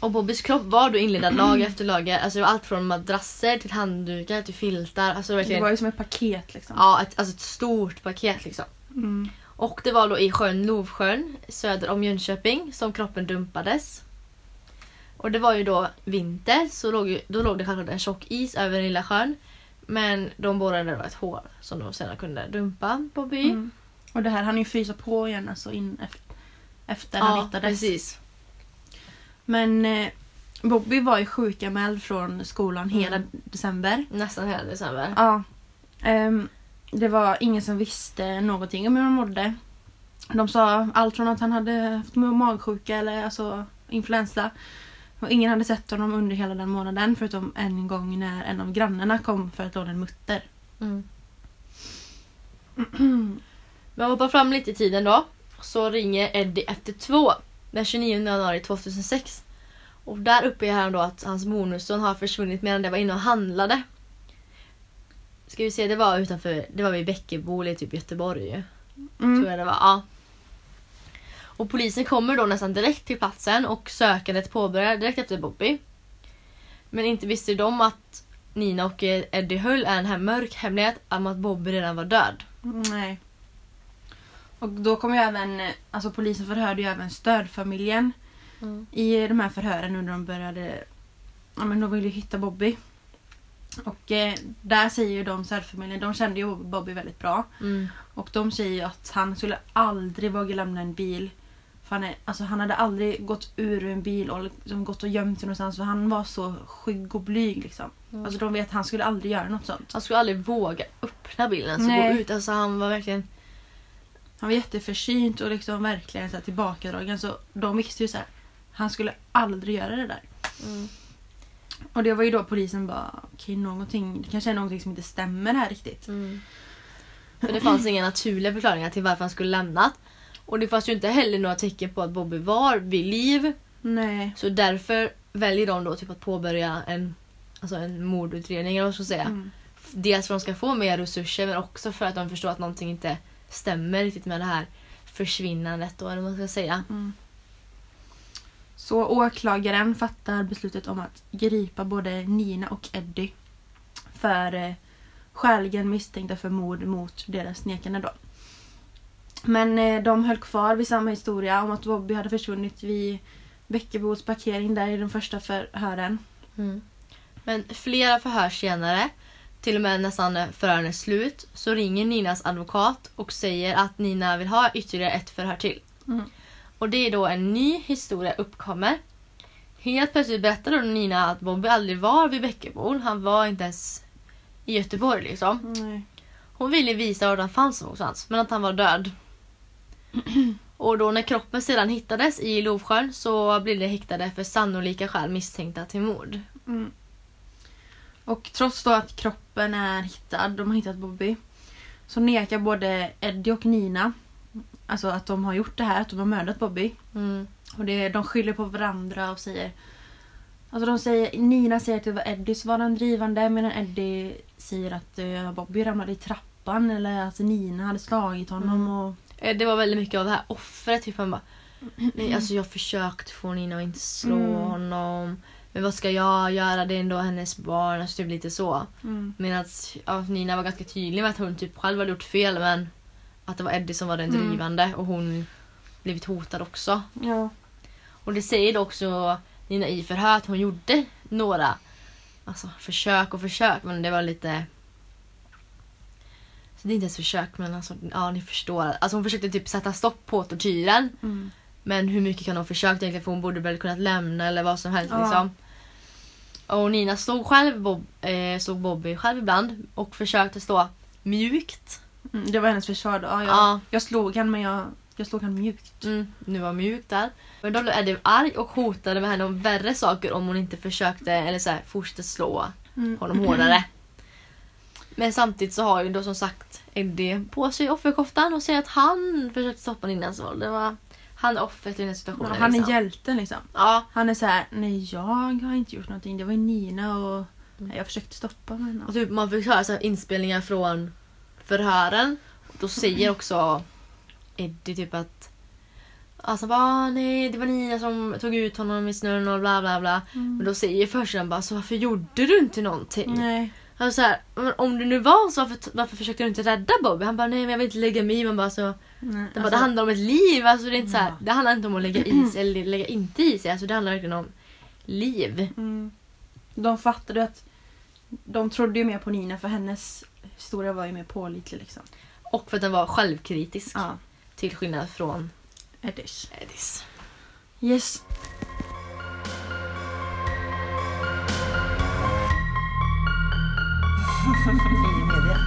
Och 0.00 0.10
Bobbys 0.10 0.42
kropp 0.42 0.62
var 0.64 0.90
då 0.90 0.98
inlindad 0.98 1.34
lager 1.36 1.66
efter 1.66 1.84
lager. 1.84 2.18
Alltså 2.18 2.38
det 2.38 2.44
var 2.44 2.50
allt 2.50 2.66
från 2.66 2.86
madrasser 2.86 3.58
till 3.58 3.72
handdukar 3.72 4.42
till 4.42 4.54
filtar. 4.54 5.14
Alltså 5.14 5.32
Det 5.32 5.36
verkligen, 5.36 5.62
var 5.62 5.70
ju 5.70 5.76
som 5.76 5.86
ett 5.86 5.96
paket 5.96 6.54
liksom. 6.54 6.76
ja, 6.78 7.02
ett, 7.02 7.18
alltså 7.18 7.34
ett 7.34 7.40
stort 7.40 8.02
paket 8.02 8.44
liksom. 8.44 8.64
Mm. 8.94 9.28
Och 9.44 9.80
det 9.84 9.92
var 9.92 10.08
då 10.08 10.18
i 10.18 10.30
sjön 10.30 10.66
Lovsjön 10.66 11.36
söder 11.48 11.90
om 11.90 12.04
Jönköping 12.04 12.72
som 12.72 12.92
kroppen 12.92 13.26
dumpades. 13.26 14.02
Och 15.18 15.30
det 15.30 15.38
var 15.38 15.54
ju 15.54 15.64
då 15.64 15.88
vinter 16.04 16.68
så 16.72 16.90
låg, 16.90 17.20
då 17.28 17.42
låg 17.42 17.58
det 17.58 17.64
självklart 17.66 17.88
en 17.92 17.98
tjock 17.98 18.26
is 18.28 18.54
över 18.54 18.70
den 18.76 18.82
lilla 18.82 19.02
sjön. 19.02 19.36
Men 19.86 20.30
de 20.36 20.58
borrade 20.58 20.96
då 20.96 21.02
ett 21.02 21.14
hål 21.14 21.40
som 21.60 21.78
de 21.78 21.92
sedan 21.92 22.16
kunde 22.16 22.46
dumpa 22.48 23.08
Bobby 23.14 23.36
i. 23.36 23.50
Mm. 23.50 23.70
Och 24.12 24.22
det 24.22 24.30
här 24.30 24.42
han 24.42 24.58
ju 24.58 24.64
frysa 24.64 24.92
på 24.94 25.28
igen 25.28 25.48
alltså 25.48 25.72
in 25.72 25.98
efter, 26.02 26.20
efter 26.86 27.18
han 27.18 27.38
Ja, 27.38 27.44
hittades. 27.44 27.80
precis. 27.80 28.18
Men 29.44 29.84
eh, 29.86 30.08
Bobby 30.62 31.00
var 31.00 31.18
ju 31.18 31.26
sjukanmäld 31.26 32.02
från 32.02 32.44
skolan 32.44 32.88
hela 32.88 33.16
Mm. 33.16 33.28
december. 33.32 34.04
Nästan 34.10 34.48
hela 34.48 34.64
december. 34.64 35.12
Ja. 35.16 35.42
Ehm, 36.02 36.48
det 36.92 37.08
var 37.08 37.36
ingen 37.40 37.62
som 37.62 37.78
visste 37.78 38.40
någonting 38.40 38.86
om 38.86 38.96
hur 38.96 39.02
han 39.02 39.12
mådde. 39.12 39.54
De 40.32 40.48
sa 40.48 40.88
allt 40.94 41.16
från 41.16 41.28
att 41.28 41.40
han 41.40 41.52
hade 41.52 41.72
haft 41.72 42.14
magsjuka 42.16 42.96
eller 42.96 43.24
alltså 43.24 43.64
influensa. 43.88 44.50
Och 45.20 45.30
ingen 45.30 45.50
hade 45.50 45.64
sett 45.64 45.90
honom 45.90 46.14
under 46.14 46.36
hela 46.36 46.54
den 46.54 46.68
månaden 46.68 47.16
förutom 47.16 47.52
en 47.56 47.88
gång 47.88 48.18
när 48.18 48.44
en 48.44 48.60
av 48.60 48.72
grannarna 48.72 49.18
kom 49.18 49.50
för 49.50 49.64
att 49.64 49.74
låna 49.74 49.90
en 49.90 50.00
mutter. 50.00 50.42
Mm. 50.80 51.08
Vi 53.94 54.04
hoppar 54.04 54.28
fram 54.28 54.52
lite 54.52 54.70
i 54.70 54.74
tiden 54.74 55.04
då. 55.04 55.26
Så 55.60 55.90
ringer 55.90 56.36
Eddie 56.36 56.62
efter 56.62 56.92
två. 56.92 57.32
Den 57.70 57.84
29 57.84 58.14
januari 58.14 58.60
2006. 58.60 59.44
Och 60.04 60.18
där 60.18 60.44
uppger 60.44 60.72
han 60.72 60.92
då 60.92 60.98
att 60.98 61.24
hans 61.24 61.44
bonusson 61.44 62.00
har 62.00 62.14
försvunnit 62.14 62.62
medan 62.62 62.82
det 62.82 62.90
var 62.90 62.98
inne 62.98 63.12
och 63.12 63.20
handlade. 63.20 63.82
Ska 65.46 65.64
vi 65.64 65.70
se, 65.70 65.86
det 65.86 65.96
var 65.96 66.18
utanför, 66.18 66.66
det 66.74 66.82
var 66.82 66.90
vid 66.90 67.06
Bäckebo 67.06 67.64
i 67.64 67.74
typ 67.74 67.94
Göteborg. 67.94 68.64
Mm. 69.20 69.42
Tror 69.42 69.50
jag 69.50 69.58
det 69.58 69.64
var. 69.64 69.76
Ja. 69.80 70.02
Och 71.58 71.70
polisen 71.70 72.04
kommer 72.04 72.36
då 72.36 72.46
nästan 72.46 72.72
direkt 72.72 73.04
till 73.04 73.18
platsen 73.18 73.66
och 73.66 73.90
sökandet 73.90 74.50
påbörjar 74.50 74.96
direkt 74.96 75.18
efter 75.18 75.38
Bobby. 75.38 75.78
Men 76.90 77.04
inte 77.04 77.26
visste 77.26 77.54
de 77.54 77.80
att 77.80 78.24
Nina 78.54 78.84
och 78.84 79.02
Eddie 79.02 79.56
höll 79.56 79.84
en 79.84 80.06
här 80.06 80.18
mörk 80.18 80.54
hemlighet 80.54 81.00
om 81.08 81.26
att 81.26 81.36
Bobby 81.36 81.72
redan 81.72 81.96
var 81.96 82.04
död. 82.04 82.44
Nej. 82.62 83.20
Och 84.58 84.68
då 84.68 84.96
kom 84.96 85.14
ju 85.14 85.20
även, 85.20 85.70
alltså 85.90 86.10
polisen 86.10 86.46
förhörde 86.46 86.82
ju 86.82 86.88
även 86.88 87.10
stödfamiljen 87.10 88.12
i 88.92 89.28
de 89.28 89.40
här 89.40 89.48
förhören 89.48 89.92
nu 89.92 90.02
när 90.02 90.12
de 90.12 90.24
började, 90.24 90.84
ja 91.56 91.64
men 91.64 91.80
de 91.80 91.90
ville 91.90 92.08
ju 92.08 92.12
hitta 92.14 92.38
Bobby. 92.38 92.76
Och 93.84 94.12
eh, 94.12 94.34
där 94.60 94.88
säger 94.88 95.10
ju 95.10 95.24
de 95.24 95.44
stödfamiljen, 95.44 96.00
de 96.00 96.14
kände 96.14 96.40
ju 96.40 96.56
Bobby 96.56 96.92
väldigt 96.92 97.18
bra. 97.18 97.44
Mm. 97.60 97.88
Och 98.14 98.30
de 98.32 98.50
säger 98.52 98.72
ju 98.72 98.80
att 98.80 99.10
han 99.14 99.36
skulle 99.36 99.58
aldrig 99.72 100.32
våga 100.32 100.54
lämna 100.54 100.80
en 100.80 100.94
bil. 100.94 101.30
Han, 101.88 102.04
är, 102.04 102.16
alltså 102.24 102.44
han 102.44 102.60
hade 102.60 102.74
aldrig 102.74 103.26
gått 103.26 103.52
ur 103.56 103.84
en 103.84 104.02
bil 104.02 104.30
och 104.30 104.42
liksom 104.42 104.84
gått 104.84 105.02
och 105.02 105.08
gömt 105.08 105.40
sig 105.40 105.46
någonstans 105.46 105.76
för 105.76 105.84
han 105.84 106.08
var 106.08 106.24
så 106.24 106.54
skygg 106.66 107.14
och 107.14 107.20
blyg 107.20 107.62
liksom. 107.62 107.90
Mm. 108.12 108.24
Alltså 108.24 108.40
de 108.40 108.52
vet 108.52 108.66
att 108.66 108.72
han 108.72 108.84
skulle 108.84 109.04
aldrig 109.04 109.32
göra 109.32 109.48
något 109.48 109.66
sånt. 109.66 109.92
Han 109.92 110.02
skulle 110.02 110.18
aldrig 110.18 110.38
våga 110.38 110.84
öppna 111.02 111.48
bilen 111.48 111.80
och 111.80 112.12
gå 112.12 112.20
ut. 112.20 112.30
Alltså 112.30 112.52
han 112.52 112.78
var 112.78 112.88
verkligen... 112.88 113.28
Han 114.40 114.48
var 114.48 114.56
jätteförsynt 114.56 115.40
och 115.40 115.50
liksom 115.50 115.82
verkligen 115.82 116.30
så 116.30 116.36
här 116.36 116.42
tillbakadragen. 116.42 117.18
Så 117.18 117.38
de 117.52 117.76
visste 117.76 118.04
ju 118.04 118.08
så 118.08 118.16
här, 118.16 118.26
han 118.72 118.90
skulle 118.90 119.14
aldrig 119.32 119.76
göra 119.76 119.96
det 119.96 120.06
där. 120.06 120.22
Mm. 120.66 120.88
Och 121.92 122.02
det 122.02 122.14
var 122.14 122.24
ju 122.24 122.30
då 122.30 122.44
polisen 122.44 122.86
bara, 122.86 123.20
okej 123.34 123.56
någonting, 123.56 124.22
det 124.22 124.30
kanske 124.30 124.50
är 124.50 124.54
någonting 124.54 124.80
som 124.80 124.90
inte 124.90 125.02
stämmer 125.02 125.54
här 125.54 125.68
riktigt. 125.68 126.08
Mm. 126.08 126.40
För 127.40 127.52
det 127.52 127.60
fanns 127.60 127.86
inga 127.86 128.02
naturliga 128.02 128.52
förklaringar 128.52 128.90
till 128.90 129.02
varför 129.02 129.20
han 129.20 129.30
skulle 129.30 129.50
lämnat. 129.50 129.92
Och 130.48 130.58
det 130.58 130.68
fanns 130.68 130.88
ju 130.88 130.92
inte 130.92 131.08
heller 131.08 131.38
några 131.38 131.54
tecken 131.54 131.90
på 131.90 132.02
att 132.02 132.10
Bobby 132.10 132.38
var 132.38 132.76
vid 132.76 133.06
liv. 133.06 133.52
Nej. 133.80 134.32
Så 134.36 134.48
därför 134.48 135.12
väljer 135.32 135.66
de 135.66 135.84
då 135.84 135.96
typ 135.96 136.10
att 136.10 136.20
påbörja 136.20 136.82
en, 136.86 137.14
alltså 137.60 137.76
en 137.76 138.04
mordutredning 138.04 138.76
eller 138.76 138.84
vad 138.84 138.86
man 138.86 138.92
ska 138.92 139.04
säga. 139.04 139.22
Mm. 139.22 139.50
Dels 139.92 140.26
för 140.26 140.34
att 140.34 140.40
de 140.40 140.42
ska 140.42 140.54
få 140.54 140.74
mer 140.74 140.98
resurser 140.98 141.46
men 141.46 141.56
också 141.56 141.92
för 141.92 142.06
att 142.06 142.14
de 142.14 142.30
förstår 142.30 142.48
att 142.48 142.58
någonting 142.58 142.90
inte 142.90 143.16
stämmer 143.48 144.04
riktigt 144.04 144.24
med 144.24 144.40
det 144.40 144.44
här 144.44 144.66
försvinnandet 145.04 145.98
då, 145.98 146.08
eller 146.08 146.22
vad 146.22 146.30
man 146.30 146.38
ska 146.38 146.48
säga. 146.48 146.84
Mm. 146.88 147.12
Så 148.76 149.04
åklagaren 149.06 149.94
fattar 149.94 150.42
beslutet 150.42 150.86
om 150.86 151.00
att 151.00 151.22
gripa 151.30 151.84
både 151.84 152.22
Nina 152.22 152.68
och 152.68 152.88
Eddie 152.92 153.32
för 154.14 154.54
eh, 154.54 154.72
skäligen 155.32 155.90
misstänkta 155.90 156.36
för 156.36 156.50
mord 156.50 156.82
mot 156.82 157.24
deras 157.26 157.64
nekande 157.64 158.00
då. 158.00 158.10
Men 159.42 159.78
eh, 159.78 160.02
de 160.02 160.24
höll 160.24 160.36
kvar 160.36 160.76
vid 160.76 160.88
samma 160.88 161.10
historia 161.10 161.62
om 161.62 161.70
att 161.70 161.84
Bobby 161.84 162.14
hade 162.14 162.30
försvunnit 162.30 162.82
vid 162.82 163.18
Bäckebos 163.66 164.22
parkering 164.22 164.74
där 164.74 164.88
i 164.88 164.96
de 164.96 165.10
första 165.10 165.40
förhören. 165.40 166.18
Mm. 166.58 166.80
Men 167.44 167.64
flera 167.68 168.18
förhör 168.18 168.50
senare, 168.50 169.08
till 169.60 169.76
och 169.76 169.82
med 169.82 170.00
nästan 170.00 170.38
förhören 170.52 170.86
är 170.86 170.92
slut, 170.92 171.46
så 171.54 171.74
ringer 171.74 172.04
Ninas 172.04 172.46
advokat 172.46 173.10
och 173.14 173.32
säger 173.32 173.76
att 173.76 173.98
Nina 173.98 174.36
vill 174.36 174.48
ha 174.48 174.70
ytterligare 174.74 175.12
ett 175.12 175.30
förhör 175.30 175.56
till. 175.56 175.80
Mm. 176.08 176.24
Och 176.78 176.88
det 176.88 177.06
är 177.06 177.10
då 177.10 177.26
en 177.26 177.52
ny 177.52 177.82
historia 177.86 178.32
uppkommer. 178.32 178.98
Helt 179.78 180.12
plötsligt 180.12 180.42
berättar 180.42 180.70
då 180.70 180.80
Nina 180.80 181.30
att 181.30 181.40
Bobby 181.40 181.68
aldrig 181.68 181.98
var 181.98 182.28
vid 182.28 182.42
Bäckebol. 182.42 182.98
Han 182.98 183.22
var 183.22 183.46
inte 183.46 183.64
ens 183.64 184.04
i 184.64 184.76
Göteborg 184.76 185.22
liksom. 185.22 185.74
Nej. 185.76 186.02
Hon 186.52 186.70
ville 186.70 186.94
visa 186.94 187.28
var 187.28 187.36
han 187.36 187.48
fanns 187.48 187.82
någonstans, 187.82 188.30
men 188.30 188.40
att 188.40 188.50
han 188.50 188.62
var 188.62 188.72
död. 188.72 189.10
Och 190.76 190.98
då 190.98 191.10
när 191.10 191.22
kroppen 191.22 191.62
sedan 191.62 191.88
hittades 191.88 192.40
i 192.40 192.62
Lovsjön 192.62 193.12
så 193.12 193.60
blev 193.60 193.78
de 193.78 193.86
häktade 193.86 194.30
för 194.30 194.44
sannolika 194.44 195.08
skäl 195.08 195.30
misstänkta 195.30 195.84
till 195.84 196.00
mord. 196.00 196.38
Mm. 196.66 196.90
Och 198.24 198.50
trots 198.52 198.84
då 198.84 198.90
att 198.90 199.16
kroppen 199.16 199.74
är 199.74 200.02
hittad, 200.02 200.48
de 200.48 200.68
har 200.68 200.76
hittat 200.76 200.96
Bobby, 200.96 201.36
så 202.06 202.20
nekar 202.20 202.58
både 202.58 203.10
Eddie 203.20 203.52
och 203.52 203.66
Nina 203.66 204.12
alltså 204.86 205.08
att 205.08 205.26
de 205.26 205.44
har 205.44 205.52
gjort 205.52 205.76
det 205.76 205.84
här, 205.84 206.00
att 206.00 206.08
de 206.08 206.18
har 206.18 206.26
mördat 206.26 206.58
Bobby. 206.58 206.94
Mm. 207.14 207.46
Och 207.78 207.84
det, 207.84 208.08
de 208.08 208.24
skyller 208.24 208.52
på 208.52 208.64
varandra 208.64 209.30
och 209.30 209.38
säger... 209.38 209.72
Alltså 210.70 210.86
de 210.86 210.98
säger, 210.98 211.38
Nina 211.38 211.80
säger 211.80 211.98
att 211.98 212.04
det 212.04 212.12
var 212.12 212.28
Eddie 212.28 212.54
som 212.54 212.68
var 212.68 212.78
den 212.78 212.94
drivande 212.94 213.48
medan 213.48 213.72
Eddie 213.72 214.36
säger 214.56 214.90
att 214.90 215.18
uh, 215.18 215.52
Bobby 215.52 215.84
ramlade 215.84 216.12
i 216.12 216.14
trappan 216.14 216.90
eller 216.90 217.20
att 217.20 217.38
Nina 217.38 217.86
hade 217.86 217.98
slagit 217.98 218.50
honom. 218.50 218.80
Mm. 218.80 218.88
Och, 218.88 219.14
Eh, 219.27 219.27
Det 219.40 219.64
var 219.64 219.76
väldigt 219.76 219.98
mycket 219.98 220.18
av 220.18 220.24
det 220.24 220.30
här 220.30 220.42
offret. 220.46 221.02
Typ 221.02 221.18
man 221.18 221.30
bara, 221.30 221.40
nej, 222.14 222.34
alltså 222.34 222.54
jag 222.54 222.66
försökte 222.70 223.32
få 223.32 223.52
Nina 223.52 223.76
att 223.76 223.82
inte 223.82 223.98
slå 223.98 224.36
Mm. 224.36 224.54
honom. 224.54 225.42
Men 225.72 225.82
vad 225.82 225.94
ska 225.94 226.10
jag 226.10 226.52
göra? 226.52 226.84
Det 226.84 226.94
är 226.94 227.00
ändå 227.00 227.16
hennes 227.16 227.56
barn. 227.58 228.00
Alltså 228.00 228.16
typ 228.16 228.28
lite 228.28 228.50
så. 228.50 228.86
mm. 229.02 229.34
Medan 229.36 229.64
ja, 230.04 230.20
Nina 230.20 230.56
var 230.56 230.62
ganska 230.62 230.84
tydlig 230.84 231.22
med 231.22 231.30
att 231.30 231.38
hon 231.38 231.56
typ 231.56 231.78
själv 231.78 231.98
hade 231.98 232.10
gjort 232.10 232.22
fel 232.22 232.58
men 232.58 232.88
att 233.44 233.56
det 233.58 233.64
var 233.64 233.72
Eddie 233.72 233.94
som 233.94 234.08
var 234.08 234.16
den 234.16 234.30
Mm. 234.34 234.48
drivande 234.48 234.92
och 234.96 235.06
hon 235.06 235.46
blivit 236.02 236.24
hotad 236.24 236.62
också. 236.62 237.02
Ja. 237.22 237.48
Och 238.24 238.34
det 238.34 238.42
säger 238.42 238.72
då 238.72 238.80
också 238.80 239.36
Nina 239.68 239.88
i 239.88 240.02
förhör 240.02 240.36
att 240.36 240.46
hon 240.46 240.58
gjorde 240.60 241.04
några 241.22 241.74
alltså, 242.44 242.70
försök 242.78 243.34
och 243.34 243.40
försök 243.40 243.82
men 243.82 244.02
det 244.02 244.10
var 244.10 244.22
lite 244.22 244.62
så 246.82 246.88
det 246.88 246.92
är 246.92 246.94
inte 246.94 247.04
ens 247.04 247.16
försök 247.16 247.58
men 247.58 247.74
alltså, 247.74 247.94
ja 248.12 248.30
ni 248.30 248.40
förstår. 248.40 248.92
Alltså 249.00 249.16
hon 249.16 249.24
försökte 249.24 249.48
typ 249.50 249.68
sätta 249.68 249.92
stopp 249.92 250.26
på 250.26 250.44
tortyren. 250.44 251.08
Mm. 251.22 251.50
Men 251.82 252.08
hur 252.08 252.20
mycket 252.20 252.46
kan 252.46 252.56
hon 252.56 252.66
försökt 252.66 253.02
egentligen 253.02 253.24
för 253.24 253.30
hon 253.32 253.40
borde 253.40 253.60
väl 253.60 253.78
kunnat 253.78 253.98
lämna 253.98 254.46
eller 254.46 254.62
vad 254.62 254.80
som 254.80 254.92
helst 254.92 255.12
Ja. 255.12 255.20
liksom. 255.22 255.50
Och 256.66 256.90
Nina 256.90 257.16
slog 257.16 257.46
själv 257.46 257.80
Bob, 257.80 258.06
eh, 258.20 258.58
slog 258.60 258.78
Bobby 258.78 259.16
själv 259.16 259.38
ibland 259.38 259.86
och 259.94 260.16
försökte 260.16 260.60
stå 260.60 260.88
mjukt. 261.22 262.00
Mm. 262.32 262.50
Det 262.52 262.58
var 262.58 262.68
hennes 262.68 262.86
försvar 262.86 263.18
då. 263.18 263.26
Ja, 263.28 263.40
jag, 263.44 263.48
Ja. 263.50 263.80
jag 263.90 264.02
slog 264.02 264.36
han 264.36 264.50
men 264.50 264.60
jag, 264.60 264.84
jag 265.16 265.26
slog 265.26 265.42
han 265.42 265.54
mjukt. 265.54 266.04
Mm, 266.04 266.32
nu 266.38 266.58
var 266.58 266.72
mjukt 266.72 267.08
där. 267.08 267.30
Men 267.62 267.72
då 267.72 267.82
blev 267.82 267.94
Eddie 267.98 268.16
arg 268.22 268.50
och 268.50 268.68
hotade 268.68 269.20
med 269.20 269.30
henne 269.30 269.44
om 269.44 269.62
värre 269.62 269.94
saker 269.94 270.32
om 270.32 270.46
hon 270.46 270.56
inte 270.56 270.76
försökte 270.76 271.32
eller 271.32 271.58
så 271.58 271.70
här, 271.70 271.82
fortsatte 271.86 272.22
slå 272.22 272.66
Mm. 272.96 273.18
honom 273.18 273.38
hårdare. 273.38 273.84
Men 275.10 275.32
samtidigt 275.32 275.74
så 275.74 275.82
har 275.82 276.02
ju 276.02 276.08
då 276.08 276.22
som 276.22 276.34
sagt 276.34 276.67
Eddie 277.00 277.44
på 277.50 277.70
sig 277.70 277.90
offerkoftan 277.90 278.54
och 278.54 278.62
säger 278.62 278.78
att 278.78 278.88
han 278.88 279.50
försökte 279.54 279.82
stoppa 279.82 280.06
Ninas 280.06 280.40
våld. 280.40 280.60
Det 280.60 280.70
var, 280.70 280.96
han 281.34 281.56
är 281.56 281.62
offret 281.62 281.94
i 281.98 282.02
den 282.02 282.08
här 282.08 282.14
situationen. 282.14 282.52
Han 282.52 282.70
är 282.74 282.78
liksom. 282.78 282.94
hjälten 282.94 283.36
liksom. 283.36 283.56
Ja, 283.74 284.04
Han 284.12 284.28
är 284.30 284.34
så 284.34 284.46
här, 284.46 284.66
nej 284.70 285.08
jag 285.12 285.20
har 285.20 285.74
inte 285.74 285.96
gjort 285.96 286.08
någonting. 286.08 286.36
Det 286.36 286.44
var 286.44 286.52
ju 286.52 286.58
Nina 286.58 287.18
och 287.18 287.44
Mm. 287.80 287.96
jag 287.96 288.06
försökte 288.06 288.34
stoppa 288.36 288.74
henne. 288.74 289.04
och 289.06 289.12
typ 289.14 289.30
man 289.30 289.50
fick 289.50 289.66
höra 289.66 289.84
så 289.84 289.92
här 289.92 290.02
inspelningar 290.02 290.60
från 290.60 291.12
förhören. 291.64 292.36
Då 292.80 292.88
säger 292.88 293.30
också 293.30 293.82
Eddie 294.56 294.96
typ 294.96 295.14
att 295.14 295.48
Alltså 296.36 296.66
bara 296.66 296.78
"Ah, 296.78 297.10
nej 297.10 297.48
det 297.50 297.58
var 297.58 297.66
Nina 297.66 297.98
som 297.98 298.36
tog 298.40 298.54
ut 298.54 298.76
honom 298.76 299.08
i 299.08 299.14
snön 299.14 299.48
och 299.48 299.60
bla 299.60 299.80
bla 299.80 300.00
bla. 300.00 300.22
Men 300.32 300.64
då 300.64 300.74
säger 300.74 301.06
farsan 301.06 301.48
bara 301.48 301.62
så 301.62 301.74
varför 301.74 301.94
gjorde 301.94 302.26
du 302.46 302.58
inte 302.58 302.82
någonting? 302.82 303.34
Nej. 303.38 303.72
Alltså 304.00 304.22
så 304.22 304.28
här, 304.28 304.40
om 304.80 304.98
det 304.98 305.04
nu 305.04 305.18
var 305.18 305.50
så 305.50 305.60
varför, 305.60 305.78
varför 305.92 306.16
försökte 306.16 306.42
du 306.42 306.48
inte 306.48 306.62
rädda 306.62 306.94
Bobby? 307.02 307.24
Han 307.24 307.36
bara 307.36 307.46
nej 307.46 307.60
men 307.60 307.70
jag 307.70 307.78
vill 307.78 307.84
inte 307.84 307.98
lägga 307.98 308.22
mig 308.22 308.40
i. 308.40 308.44
Man 308.44 308.56
bara 308.56 308.70
så, 308.70 308.94
Nej. 309.20 309.46
det, 309.54 309.60
bara, 309.60 309.70
det 309.70 309.76
handlar 309.76 310.02
om 310.02 310.08
ett 310.08 310.18
liv. 310.18 310.66
Alltså 310.66 310.86
det, 310.86 310.96
är 310.96 310.98
inte 310.98 311.12
så 311.12 311.18
här, 311.18 311.34
det 311.40 311.52
handlar 311.52 311.72
inte 311.72 311.88
om 311.88 311.96
att 311.96 312.02
lägga 312.02 312.24
i 312.24 312.46
sig 312.46 312.60
eller 312.60 312.84
lägga 312.84 313.06
inte 313.06 313.42
i 313.42 313.58
sig. 313.58 313.70
Alltså 313.70 313.86
det 313.86 313.94
handlar 313.94 314.12
verkligen 314.12 314.32
om 314.32 314.46
liv. 315.04 315.68
Mm. 315.76 316.10
De 316.74 316.98
fattade 316.98 317.42
att 317.42 317.64
de 318.28 318.70
trodde 318.70 318.98
ju 318.98 319.04
mer 319.04 319.18
på 319.18 319.30
Nina 319.30 319.58
för 319.58 319.68
hennes 319.68 320.24
historia 320.56 320.92
var 320.92 321.06
ju 321.06 321.12
mer 321.12 321.24
pålitlig 321.24 321.78
liksom. 321.78 322.02
Och 322.42 322.70
för 322.70 322.76
att 322.76 322.80
den 322.80 322.92
var 322.92 323.06
självkritisk. 323.06 323.90
Ja. 323.94 324.18
Till 324.56 324.76
skillnad 324.76 325.08
från 325.08 325.50
Eddish. 326.02 326.46
Eddis. 326.60 327.04
Yes. 327.80 328.22
I 334.48 335.24
media. 335.24 335.58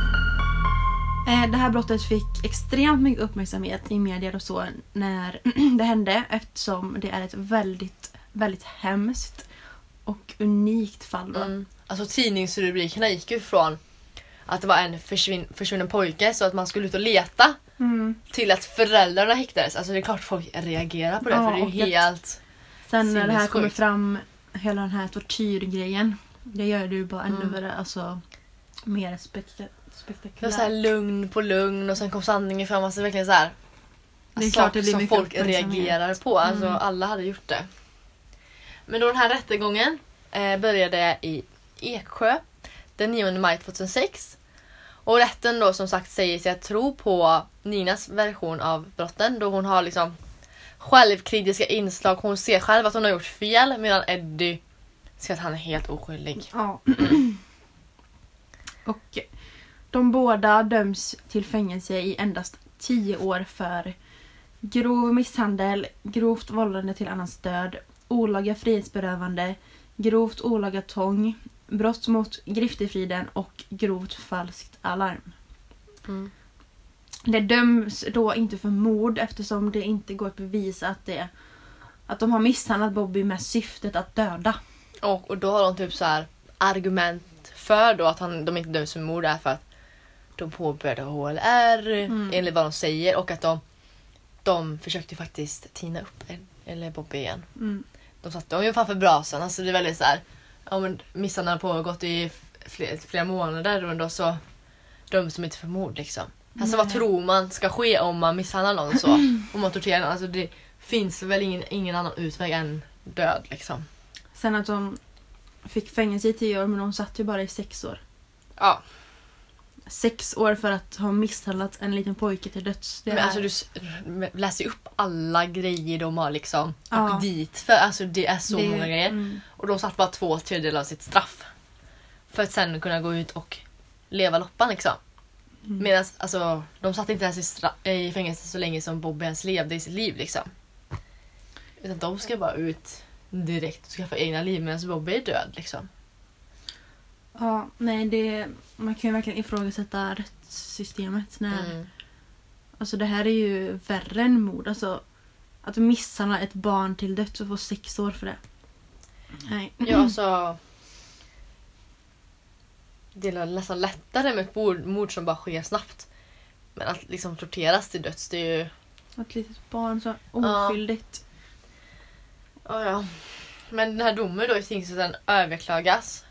Eh, 1.27 1.51
Det 1.51 1.57
här 1.57 1.69
brottet 1.69 2.03
fick 2.03 2.45
extremt 2.45 3.01
mycket 3.01 3.23
uppmärksamhet 3.23 3.81
i 3.91 3.99
media 3.99 4.31
och 4.35 4.41
så 4.41 4.65
när 4.93 5.39
det 5.77 5.83
hände 5.83 6.23
eftersom 6.29 6.97
det 6.99 7.09
är 7.09 7.21
ett 7.21 7.33
väldigt, 7.33 8.13
väldigt 8.31 8.63
hemskt 8.63 9.49
och 10.03 10.33
unikt 10.39 11.03
fall. 11.03 11.33
Då. 11.33 11.39
Mm. 11.39 11.65
Alltså 11.87 12.05
tidningsrubrikerna 12.05 13.09
gick 13.09 13.31
ju 13.31 13.39
från 13.39 13.77
att 14.45 14.61
det 14.61 14.67
var 14.67 14.77
en 14.77 14.99
försvinn, 14.99 15.45
försvunnen 15.53 15.87
pojke 15.87 16.33
så 16.33 16.45
att 16.45 16.53
man 16.53 16.67
skulle 16.67 16.85
ut 16.87 16.93
och 16.93 16.99
leta 16.99 17.53
Mm. 17.79 18.15
till 18.31 18.51
att 18.51 18.65
föräldrarna 18.65 19.33
häktades. 19.33 19.75
Alltså 19.75 19.91
det 19.93 19.99
är 19.99 20.01
klart 20.01 20.23
folk 20.23 20.49
reagerar 20.53 21.19
på 21.19 21.29
det 21.29 21.35
Ja, 21.35 21.49
för 21.49 21.55
det 21.55 21.61
är 21.61 21.65
ju 21.65 21.85
helt... 21.85 22.41
Sen 22.87 23.13
när 23.13 23.27
det 23.27 23.33
här 23.33 23.47
kommer 23.47 23.69
fram, 23.69 24.17
hela 24.53 24.81
den 24.81 24.89
här 24.91 25.07
tortyrgrejen, 25.07 26.17
det 26.43 26.65
gör 26.67 26.87
det 26.87 26.95
ju 26.95 27.05
bara 27.05 27.23
ännu 27.23 27.35
Mm. 27.35 27.51
värre. 27.51 27.73
Alltså, 27.73 28.21
mer 28.83 29.17
spekta- 29.17 29.57
Det 29.57 29.67
var 29.85 29.93
spektakulärt. 30.13 30.53
så 30.53 30.61
här 30.61 30.69
lugn 30.69 31.29
på 31.29 31.41
lugn 31.41 31.89
och 31.89 31.97
sen 31.97 32.11
kom 32.11 32.21
sanningen 32.21 32.67
fram. 32.67 32.83
Alltså 32.83 33.01
verkligen 33.01 33.25
så 33.25 33.31
här. 33.31 33.49
Det 34.33 34.45
är 34.45 34.51
klart 34.51 34.73
det 34.73 34.81
blir 34.81 34.91
som 34.91 35.07
folk 35.07 35.33
reagerar 35.35 36.15
på. 36.15 36.39
Alltså 36.39 36.65
Mm. 36.65 36.77
alla 36.81 37.05
hade 37.05 37.23
gjort 37.23 37.47
det. 37.47 37.65
Men 38.85 39.01
då 39.01 39.07
den 39.07 39.15
här 39.15 39.29
rättegången 39.29 39.99
eh, 40.31 40.57
började 40.57 41.17
i 41.21 41.43
Eksjö 41.79 42.37
den 42.95 43.11
9 43.11 43.31
maj 43.39 43.57
2006. 43.57 44.37
Och 45.03 45.17
rätten 45.17 45.59
då 45.59 45.73
som 45.73 45.87
sagt 45.87 46.11
säger 46.11 46.39
sig 46.39 46.51
att 46.51 46.61
tro 46.61 46.95
på 46.95 47.45
Ninas 47.63 48.09
version 48.09 48.61
av 48.61 48.91
brotten 48.95 49.39
då 49.39 49.49
hon 49.49 49.65
har 49.65 49.81
liksom 49.81 50.17
självkritiska 50.77 51.65
inslag. 51.65 52.15
Hon 52.15 52.37
ser 52.37 52.59
själv 52.59 52.85
att 52.87 52.93
hon 52.93 53.03
har 53.03 53.11
gjort 53.11 53.23
fel 53.25 53.77
medan 53.79 54.03
Eddie 54.07 54.59
ser 55.17 55.33
att 55.33 55.39
han 55.39 55.53
är 55.53 55.57
helt 55.57 55.89
oskyldig. 55.89 56.43
Ja. 56.53 56.81
och 58.91 59.19
de 59.91 60.11
båda 60.11 60.63
döms 60.63 61.15
till 61.27 61.45
fängelse 61.45 61.99
i 61.99 62.15
endast 62.15 62.59
10 62.77 63.17
år 63.17 63.45
för 63.47 63.93
grov 64.61 65.13
misshandel, 65.13 65.87
grovt 66.03 66.49
vållande 66.49 66.93
till 66.93 67.07
annans 67.07 67.37
död, 67.37 67.75
olaga 68.07 68.55
frihetsberövande, 68.55 69.55
grovt 69.95 70.41
olaga 70.41 70.81
tvång, 70.81 71.35
brott 71.67 72.07
mot 72.07 72.45
griftefriden 72.45 73.29
och 73.33 73.63
grovt 73.69 74.13
falskt 74.13 74.77
alarm. 74.81 75.31
Mm. 76.07 76.31
Det 77.25 77.39
döms 77.39 78.05
då 78.13 78.35
inte 78.35 78.57
för 78.57 78.69
mord 78.69 79.19
eftersom 79.19 79.71
det 79.71 79.81
inte 79.81 80.13
går 80.13 80.27
att 80.27 80.37
bevisa 80.37 80.87
att, 80.87 81.05
det, 81.05 81.27
att 82.07 82.19
de 82.19 82.31
har 82.31 82.39
misshandlat 82.39 82.93
Bobby 82.93 83.23
med 83.23 83.41
syftet 83.41 83.95
att 83.95 84.15
döda. 84.15 84.55
Och, 85.01 85.29
och 85.29 85.37
då 85.37 85.51
har 85.51 85.63
de 85.63 85.75
typ 85.75 85.93
så 85.93 86.05
här 86.05 86.25
argument 86.57 87.30
för 87.71 87.93
då 87.93 88.05
att 88.05 88.19
han, 88.19 88.45
de 88.45 88.57
inte 88.57 88.69
döms 88.69 88.93
för 88.93 88.99
mord 88.99 89.25
är 89.25 89.37
för 89.37 89.49
att 89.49 89.65
de 90.35 90.51
påbörjade 90.51 91.01
HLR 91.01 91.87
Mm. 91.87 92.31
enligt 92.33 92.53
vad 92.53 92.65
de 92.65 92.71
säger 92.71 93.15
och 93.15 93.31
att 93.31 93.41
de, 93.41 93.59
de 94.43 94.79
försökte 94.79 95.15
faktiskt 95.15 95.73
tina 95.73 96.01
upp 96.01 96.23
en, 96.27 96.47
eller 96.65 96.91
Bobby 96.91 97.17
igen. 97.17 97.43
Mm. 97.55 97.83
De 98.21 98.31
satte 98.31 98.55
dem 98.55 98.65
ju 98.65 98.73
framför 98.73 98.95
brasan. 98.95 99.41
Alltså 99.41 99.61
det 99.61 99.69
är 99.69 99.73
väldigt 99.73 99.97
så 99.97 100.03
här, 100.03 100.19
ja 100.69 100.79
men 100.79 101.01
misshandeln 101.13 101.59
har 101.61 101.73
pågått 101.73 102.03
i 102.03 102.31
flera, 102.65 102.97
flera 102.97 103.25
månader 103.25 103.83
och 103.85 103.95
då 103.95 104.09
så 104.09 104.37
döms 105.09 105.35
de 105.35 105.43
inte 105.43 105.57
för 105.57 105.67
mord 105.67 105.97
liksom. 105.97 106.23
Alltså 106.61 106.77
vad 106.77 106.89
tror 106.89 107.21
man 107.21 107.51
ska 107.51 107.69
ske 107.69 107.99
om 107.99 108.17
man 108.17 108.35
misshandlar 108.35 108.73
någon 108.73 108.99
så? 108.99 109.07
Om 109.53 109.61
man 109.61 109.71
torterar 109.71 109.99
någon? 109.99 110.11
Alltså 110.11 110.27
det 110.27 110.49
finns 110.79 111.23
väl 111.23 111.41
ingen, 111.41 111.63
ingen 111.69 111.95
annan 111.95 112.13
utväg 112.17 112.51
än 112.51 112.81
död 113.03 113.41
liksom. 113.49 113.85
Sen 114.33 114.55
att 114.55 114.65
de 114.65 114.97
fick 115.65 115.89
fängelse 115.89 116.27
i 116.29 116.33
10 116.33 116.63
år 116.63 116.67
men 116.67 116.79
de 116.79 116.93
satt 116.93 117.19
ju 117.19 117.23
bara 117.23 117.41
i 117.43 117.47
6 117.47 117.83
år. 117.83 118.01
Ja. 118.55 118.81
Sex 119.87 120.33
år 120.37 120.55
för 120.55 120.71
att 120.71 120.95
ha 120.95 121.11
misshandlat 121.11 121.77
en 121.81 121.95
liten 121.95 122.15
pojke 122.15 122.49
till 122.49 122.63
döds. 122.63 123.01
Det 123.01 123.09
Men 123.09 123.17
är... 123.19 123.23
alltså 123.23 123.39
du 123.39 123.45
s- 123.47 123.69
läser 124.33 124.65
upp 124.67 124.87
alla 124.95 125.45
grejer 125.45 125.99
de 125.99 126.17
har 126.17 126.31
liksom 126.31 126.73
Ja. 126.89 127.15
och 127.15 127.21
dit 127.21 127.57
för. 127.59 127.73
Alltså 127.73 128.05
det 128.05 128.27
är 128.27 128.37
så 128.39 128.57
det- 128.57 128.69
många 128.69 128.87
grejer. 128.87 129.09
Mm. 129.09 129.39
Och 129.49 129.67
de 129.67 129.79
satt 129.79 129.97
bara 129.97 130.07
två 130.07 130.39
tredjedelar 130.39 130.79
av 130.79 130.83
sitt 130.83 131.01
straff. 131.01 131.43
För 132.31 132.43
att 132.43 132.51
sen 132.51 132.81
kunna 132.81 133.01
gå 133.01 133.15
ut 133.15 133.31
och 133.31 133.57
leva 134.09 134.37
loppan 134.39 134.69
liksom. 134.69 134.91
Mm. 135.65 135.83
Medan 135.83 136.05
alltså, 136.17 136.63
de 136.79 136.93
satt 136.93 137.09
inte 137.09 137.23
ens 137.25 137.37
i, 137.37 137.41
stra- 137.41 137.87
i 137.89 138.11
fängelse 138.11 138.47
så 138.47 138.57
länge 138.57 138.81
som 138.81 139.01
Bobby 139.01 139.23
ens 139.25 139.43
levde 139.43 139.75
i 139.75 139.79
sitt 139.79 139.93
liv 139.93 140.15
liksom. 140.17 140.41
Utan 141.83 141.97
de 141.97 142.19
ska 142.19 142.37
bara 142.37 142.53
ut 142.53 143.03
direkt 143.31 143.91
skaffa 143.91 144.17
egna 144.17 144.43
liv 144.43 144.63
medan 144.63 144.87
Bobby 144.87 145.15
är 145.15 145.25
död 145.25 145.53
liksom. 145.55 145.89
Ja, 147.33 147.69
nej 147.77 148.09
det... 148.09 148.47
Man 148.75 148.95
kan 148.95 149.09
ju 149.09 149.13
verkligen 149.13 149.39
ifrågasätta 149.39 150.13
rättssystemet 150.13 151.39
när... 151.39 151.71
Mm. 151.71 151.87
Alltså 152.77 152.97
det 152.97 153.05
här 153.05 153.27
är 153.27 153.31
ju 153.31 153.79
värre 153.87 154.21
än 154.21 154.41
mord. 154.41 154.67
Alltså 154.67 155.01
att 155.61 155.77
misshandla 155.77 156.39
ett 156.39 156.53
barn 156.53 156.95
till 156.95 157.15
döds 157.15 157.41
och 157.41 157.47
få 157.47 157.57
sex 157.57 157.99
år 157.99 158.11
för 158.11 158.25
det. 158.25 158.37
Nej. 159.49 159.73
Ja, 159.77 159.97
alltså... 159.97 160.57
Det 163.13 163.27
är 163.27 163.45
nästan 163.45 163.81
lättare 163.81 164.35
med 164.35 164.45
ett 164.45 164.55
mord, 164.55 164.85
mord 164.85 165.13
som 165.13 165.25
bara 165.25 165.35
sker 165.35 165.61
snabbt. 165.61 166.07
Men 166.73 166.87
att 166.87 167.09
liksom 167.09 167.35
torteras 167.35 167.89
till 167.89 168.01
döds, 168.01 168.29
det 168.29 168.37
är 168.37 168.57
ju... 168.57 168.69
Ett 169.21 169.35
litet 169.35 169.69
barn 169.69 170.01
så 170.01 170.13
oskyldigt. 170.31 171.25
Ja, 171.25 171.30
ja. 172.63 173.05
Men 173.69 173.97
den 173.97 174.07
här 174.07 174.13
domen 174.15 174.47
då 174.49 174.57
i 174.57 174.63
tingsrätten 174.63 175.15
överklagas. 175.27 176.25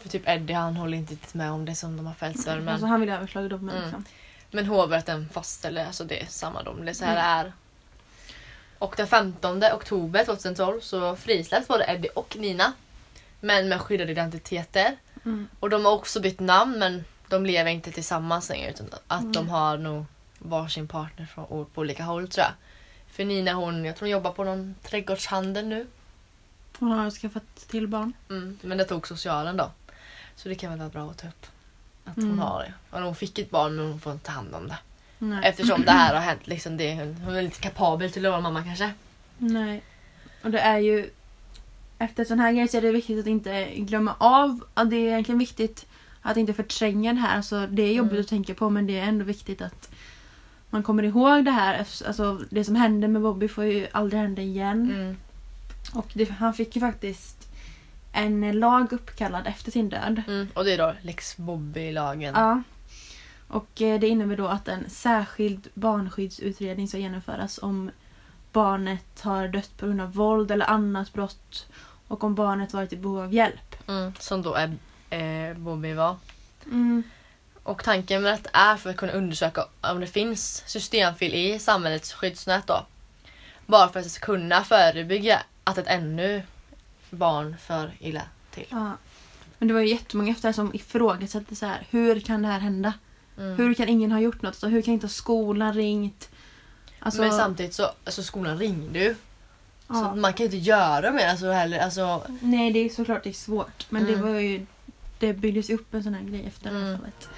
För 0.00 0.08
typ 0.08 0.28
Eddie 0.28 0.52
han 0.52 0.76
håller 0.76 0.98
inte 0.98 1.12
riktigt 1.12 1.34
med 1.34 1.50
om 1.50 1.64
det 1.64 1.74
som 1.74 1.96
de 1.96 2.06
har 2.06 2.14
fällts 2.14 2.44
för. 2.44 2.56
Men, 2.58 2.68
Alltså 2.68 2.86
han 2.86 3.00
vill 3.00 3.08
överklaga 3.10 3.48
domen 3.48 3.70
Mm. 3.76 3.82
liksom. 3.82 4.04
men 4.50 4.66
hovrätten 4.66 5.28
fastställer 5.32 5.86
alltså 5.86 6.04
det 6.04 6.22
är 6.22 6.26
samma 6.26 6.62
dom. 6.62 6.84
Det 6.84 6.90
är 6.90 6.94
så 6.94 7.04
här 7.04 7.14
det 7.14 7.20
är. 7.48 7.52
Och 8.78 8.94
den 8.96 9.06
15 9.06 9.62
oktober 9.64 10.24
2012 10.24 10.80
så 10.80 11.16
frisläpps 11.16 11.68
både 11.68 11.84
Eddie 11.84 12.08
och 12.08 12.36
Nina. 12.38 12.72
Men 13.40 13.68
med 13.68 13.80
skyddade 13.80 14.12
identiteter. 14.12 14.96
Mm. 15.24 15.48
Och 15.60 15.70
de 15.70 15.84
har 15.84 15.92
också 15.92 16.20
bytt 16.20 16.40
namn 16.40 16.78
men 16.78 17.04
de 17.28 17.46
lever 17.46 17.70
inte 17.70 17.92
tillsammans 17.92 18.48
längre 18.48 18.70
utan 18.70 18.86
att 19.06 19.20
Mm. 19.20 19.32
de 19.32 19.48
har 19.48 19.76
nog 19.78 20.04
varsin 20.38 20.88
partner 20.88 21.26
från, 21.26 21.46
på 21.66 21.80
olika 21.80 22.02
håll 22.04 22.28
tror 22.28 22.44
jag. 22.46 22.52
För 23.12 23.24
Nina 23.24 23.52
hon, 23.52 23.84
jag 23.84 23.96
tror 23.96 24.06
hon 24.06 24.10
jobbar 24.12 24.32
på 24.32 24.44
någon 24.44 24.74
trädgårdshandel 24.82 25.66
nu. 25.68 25.86
Hon 26.78 26.90
har 26.92 27.10
skaffat 27.10 27.56
till 27.68 27.88
barn. 27.88 28.12
Mm, 28.30 28.58
men 28.62 28.78
det 28.78 28.84
tog 28.84 29.08
socialen 29.08 29.56
då. 29.56 29.70
Så 30.36 30.48
det 30.48 30.54
kan 30.54 30.70
väl 30.70 30.78
vara 30.78 30.88
bra 30.88 31.10
att 31.10 31.18
ta 31.18 31.28
upp. 31.28 31.46
Att 32.04 32.14
hon 32.14 32.24
Mm. 32.24 32.38
har 32.38 32.60
det. 32.62 32.72
Och 32.96 33.02
hon 33.02 33.14
fick 33.14 33.38
ett 33.38 33.50
barn 33.50 33.76
men 33.76 33.86
hon 33.86 34.00
får 34.00 34.12
inte 34.12 34.24
ta 34.26 34.32
hand 34.32 34.54
om 34.54 34.68
det. 34.68 34.78
Nej. 35.18 35.40
Eftersom 35.44 35.82
det 35.82 35.90
här 35.92 36.14
har 36.14 36.20
hänt. 36.20 36.46
Liksom 36.46 36.76
det, 36.76 36.94
hon 37.24 37.34
är 37.34 37.42
lite 37.42 37.60
kapabel 37.60 38.12
till 38.12 38.26
att 38.26 38.30
vara 38.32 38.40
mamma 38.40 38.62
kanske. 38.64 38.92
Nej. 39.38 39.82
Och 40.42 40.50
det 40.50 40.60
är 40.60 40.78
ju... 40.78 41.10
Efter 41.98 42.24
sån 42.24 42.38
här 42.40 42.52
grej 42.52 42.68
så 42.68 42.76
är 42.76 42.82
det 42.82 42.92
viktigt 42.92 43.18
att 43.20 43.26
inte 43.26 43.70
glömma 43.76 44.14
av 44.18 44.64
att 44.74 44.90
det 44.90 44.96
är 44.96 45.08
egentligen 45.08 45.38
viktigt 45.38 45.86
att 46.22 46.36
inte 46.36 46.54
förtränga 46.54 47.12
det 47.12 47.18
här. 47.20 47.36
Alltså, 47.36 47.66
det 47.66 47.82
är 47.82 47.92
jobbigt 47.92 48.12
Mm. 48.12 48.20
att 48.22 48.28
tänka 48.28 48.54
på 48.54 48.70
men 48.70 48.86
det 48.86 48.98
är 48.98 49.02
ändå 49.02 49.24
viktigt 49.24 49.62
att 49.62 49.90
man 50.72 50.82
kommer 50.82 51.02
ihåg 51.02 51.44
det 51.44 51.50
här. 51.50 51.86
Alltså, 52.06 52.40
det 52.50 52.64
som 52.64 52.76
hände 52.76 53.08
med 53.08 53.22
Bobby 53.22 53.48
får 53.48 53.64
ju 53.64 53.86
aldrig 53.92 54.22
hända 54.22 54.42
igen. 54.42 54.90
Mm. 54.90 55.16
Och 55.92 56.10
det, 56.14 56.30
han 56.30 56.54
fick 56.54 56.76
ju 56.76 56.80
faktiskt 56.80 57.48
en 58.12 58.60
lag 58.60 58.92
uppkallad 58.92 59.46
efter 59.46 59.70
sin 59.70 59.88
död. 59.88 60.22
Mm. 60.26 60.48
Och 60.54 60.64
det 60.64 60.72
är 60.72 60.78
då 60.78 60.94
Lex 61.02 61.36
Bobby-lagen. 61.36 62.34
Ja. 62.36 62.62
Och 63.48 63.82
eh, 63.82 64.00
det 64.00 64.08
innebär 64.08 64.36
då 64.36 64.46
att 64.46 64.68
en 64.68 64.90
särskild 64.90 65.68
barnskyddsutredning 65.74 66.88
ska 66.88 66.98
genomföras 66.98 67.58
om 67.62 67.90
barnet 68.52 69.20
har 69.20 69.48
dött 69.48 69.76
på 69.76 69.86
grund 69.86 70.00
av 70.00 70.12
våld 70.12 70.50
eller 70.50 70.70
annat 70.70 71.12
brott 71.12 71.66
och 72.08 72.24
om 72.24 72.34
barnet 72.34 72.72
varit 72.72 72.92
i 72.92 72.96
behov 72.96 73.18
av 73.18 73.34
hjälp. 73.34 73.88
Mm. 73.88 74.12
Som 74.18 74.42
då 74.42 74.54
är, 74.54 74.76
eh, 75.50 75.56
Bobby 75.56 75.92
var. 75.92 76.16
Och 77.62 77.84
tanken 77.84 78.22
med 78.22 78.32
detta 78.32 78.50
är 78.52 78.76
för 78.76 78.90
att 78.90 78.96
kunna 78.96 79.12
undersöka 79.12 79.66
om 79.80 80.00
det 80.00 80.06
finns 80.06 80.62
systemfel 80.66 81.34
i 81.34 81.58
samhällets 81.58 82.12
skyddsnät 82.12 82.66
då. 82.66 82.86
Bara 83.66 83.88
för 83.88 84.00
att 84.00 84.14
det 84.14 84.20
kunna 84.20 84.64
förebygga 84.64 85.42
att 85.64 85.78
ett 85.78 85.86
ännu 85.86 86.42
barn 87.10 87.56
för 87.60 87.92
illa 87.98 88.22
till. 88.50 88.66
Ja. 88.70 88.92
Men 89.58 89.68
det 89.68 89.74
var 89.74 89.80
ju 89.80 89.88
jättemånga 89.88 90.32
efter 90.32 90.48
det 90.48 90.54
som 90.54 90.74
ifrågasatte 90.74 91.56
så 91.56 91.66
här, 91.66 91.86
hur 91.90 92.20
kan 92.20 92.42
det 92.42 92.48
här 92.48 92.60
hända? 92.60 92.92
Mm. 93.38 93.56
Hur 93.56 93.74
kan 93.74 93.88
ingen 93.88 94.12
ha 94.12 94.20
gjort 94.20 94.42
något? 94.42 94.56
Så 94.56 94.68
hur 94.68 94.82
kan 94.82 94.94
inte 94.94 95.08
skolan 95.08 95.74
ringt? 95.74 96.28
Alltså, 96.98 97.20
Men 97.20 97.32
samtidigt 97.32 97.74
så 97.74 97.90
alltså 98.04 98.22
skolan 98.22 98.58
ringde 98.58 98.98
ju. 98.98 99.14
Så 99.86 99.94
ja. 99.94 100.14
man 100.14 100.32
kan 100.32 100.38
ju 100.38 100.44
inte 100.44 100.68
göra 100.68 101.10
mer 101.12 101.28
alltså, 101.28 101.50
heller. 101.50 101.78
Alltså, 101.78 102.22
Nej, 102.40 102.72
det 102.72 102.78
är 102.78 102.88
såklart 102.88 103.24
det 103.24 103.30
är 103.30 103.34
svårt. 103.34 103.86
Men 103.88 104.04
det 104.04 104.12
Mm. 104.12 104.32
var 104.32 104.40
ju 104.40 104.66
det 105.22 105.32
byggdes 105.32 105.70
upp 105.70 105.94
en 105.94 106.02
sån 106.02 106.14
här 106.14 106.22
grej 106.22 106.44
efter 106.46 106.70
Mm. 106.70 106.98
fallet. 106.98 107.28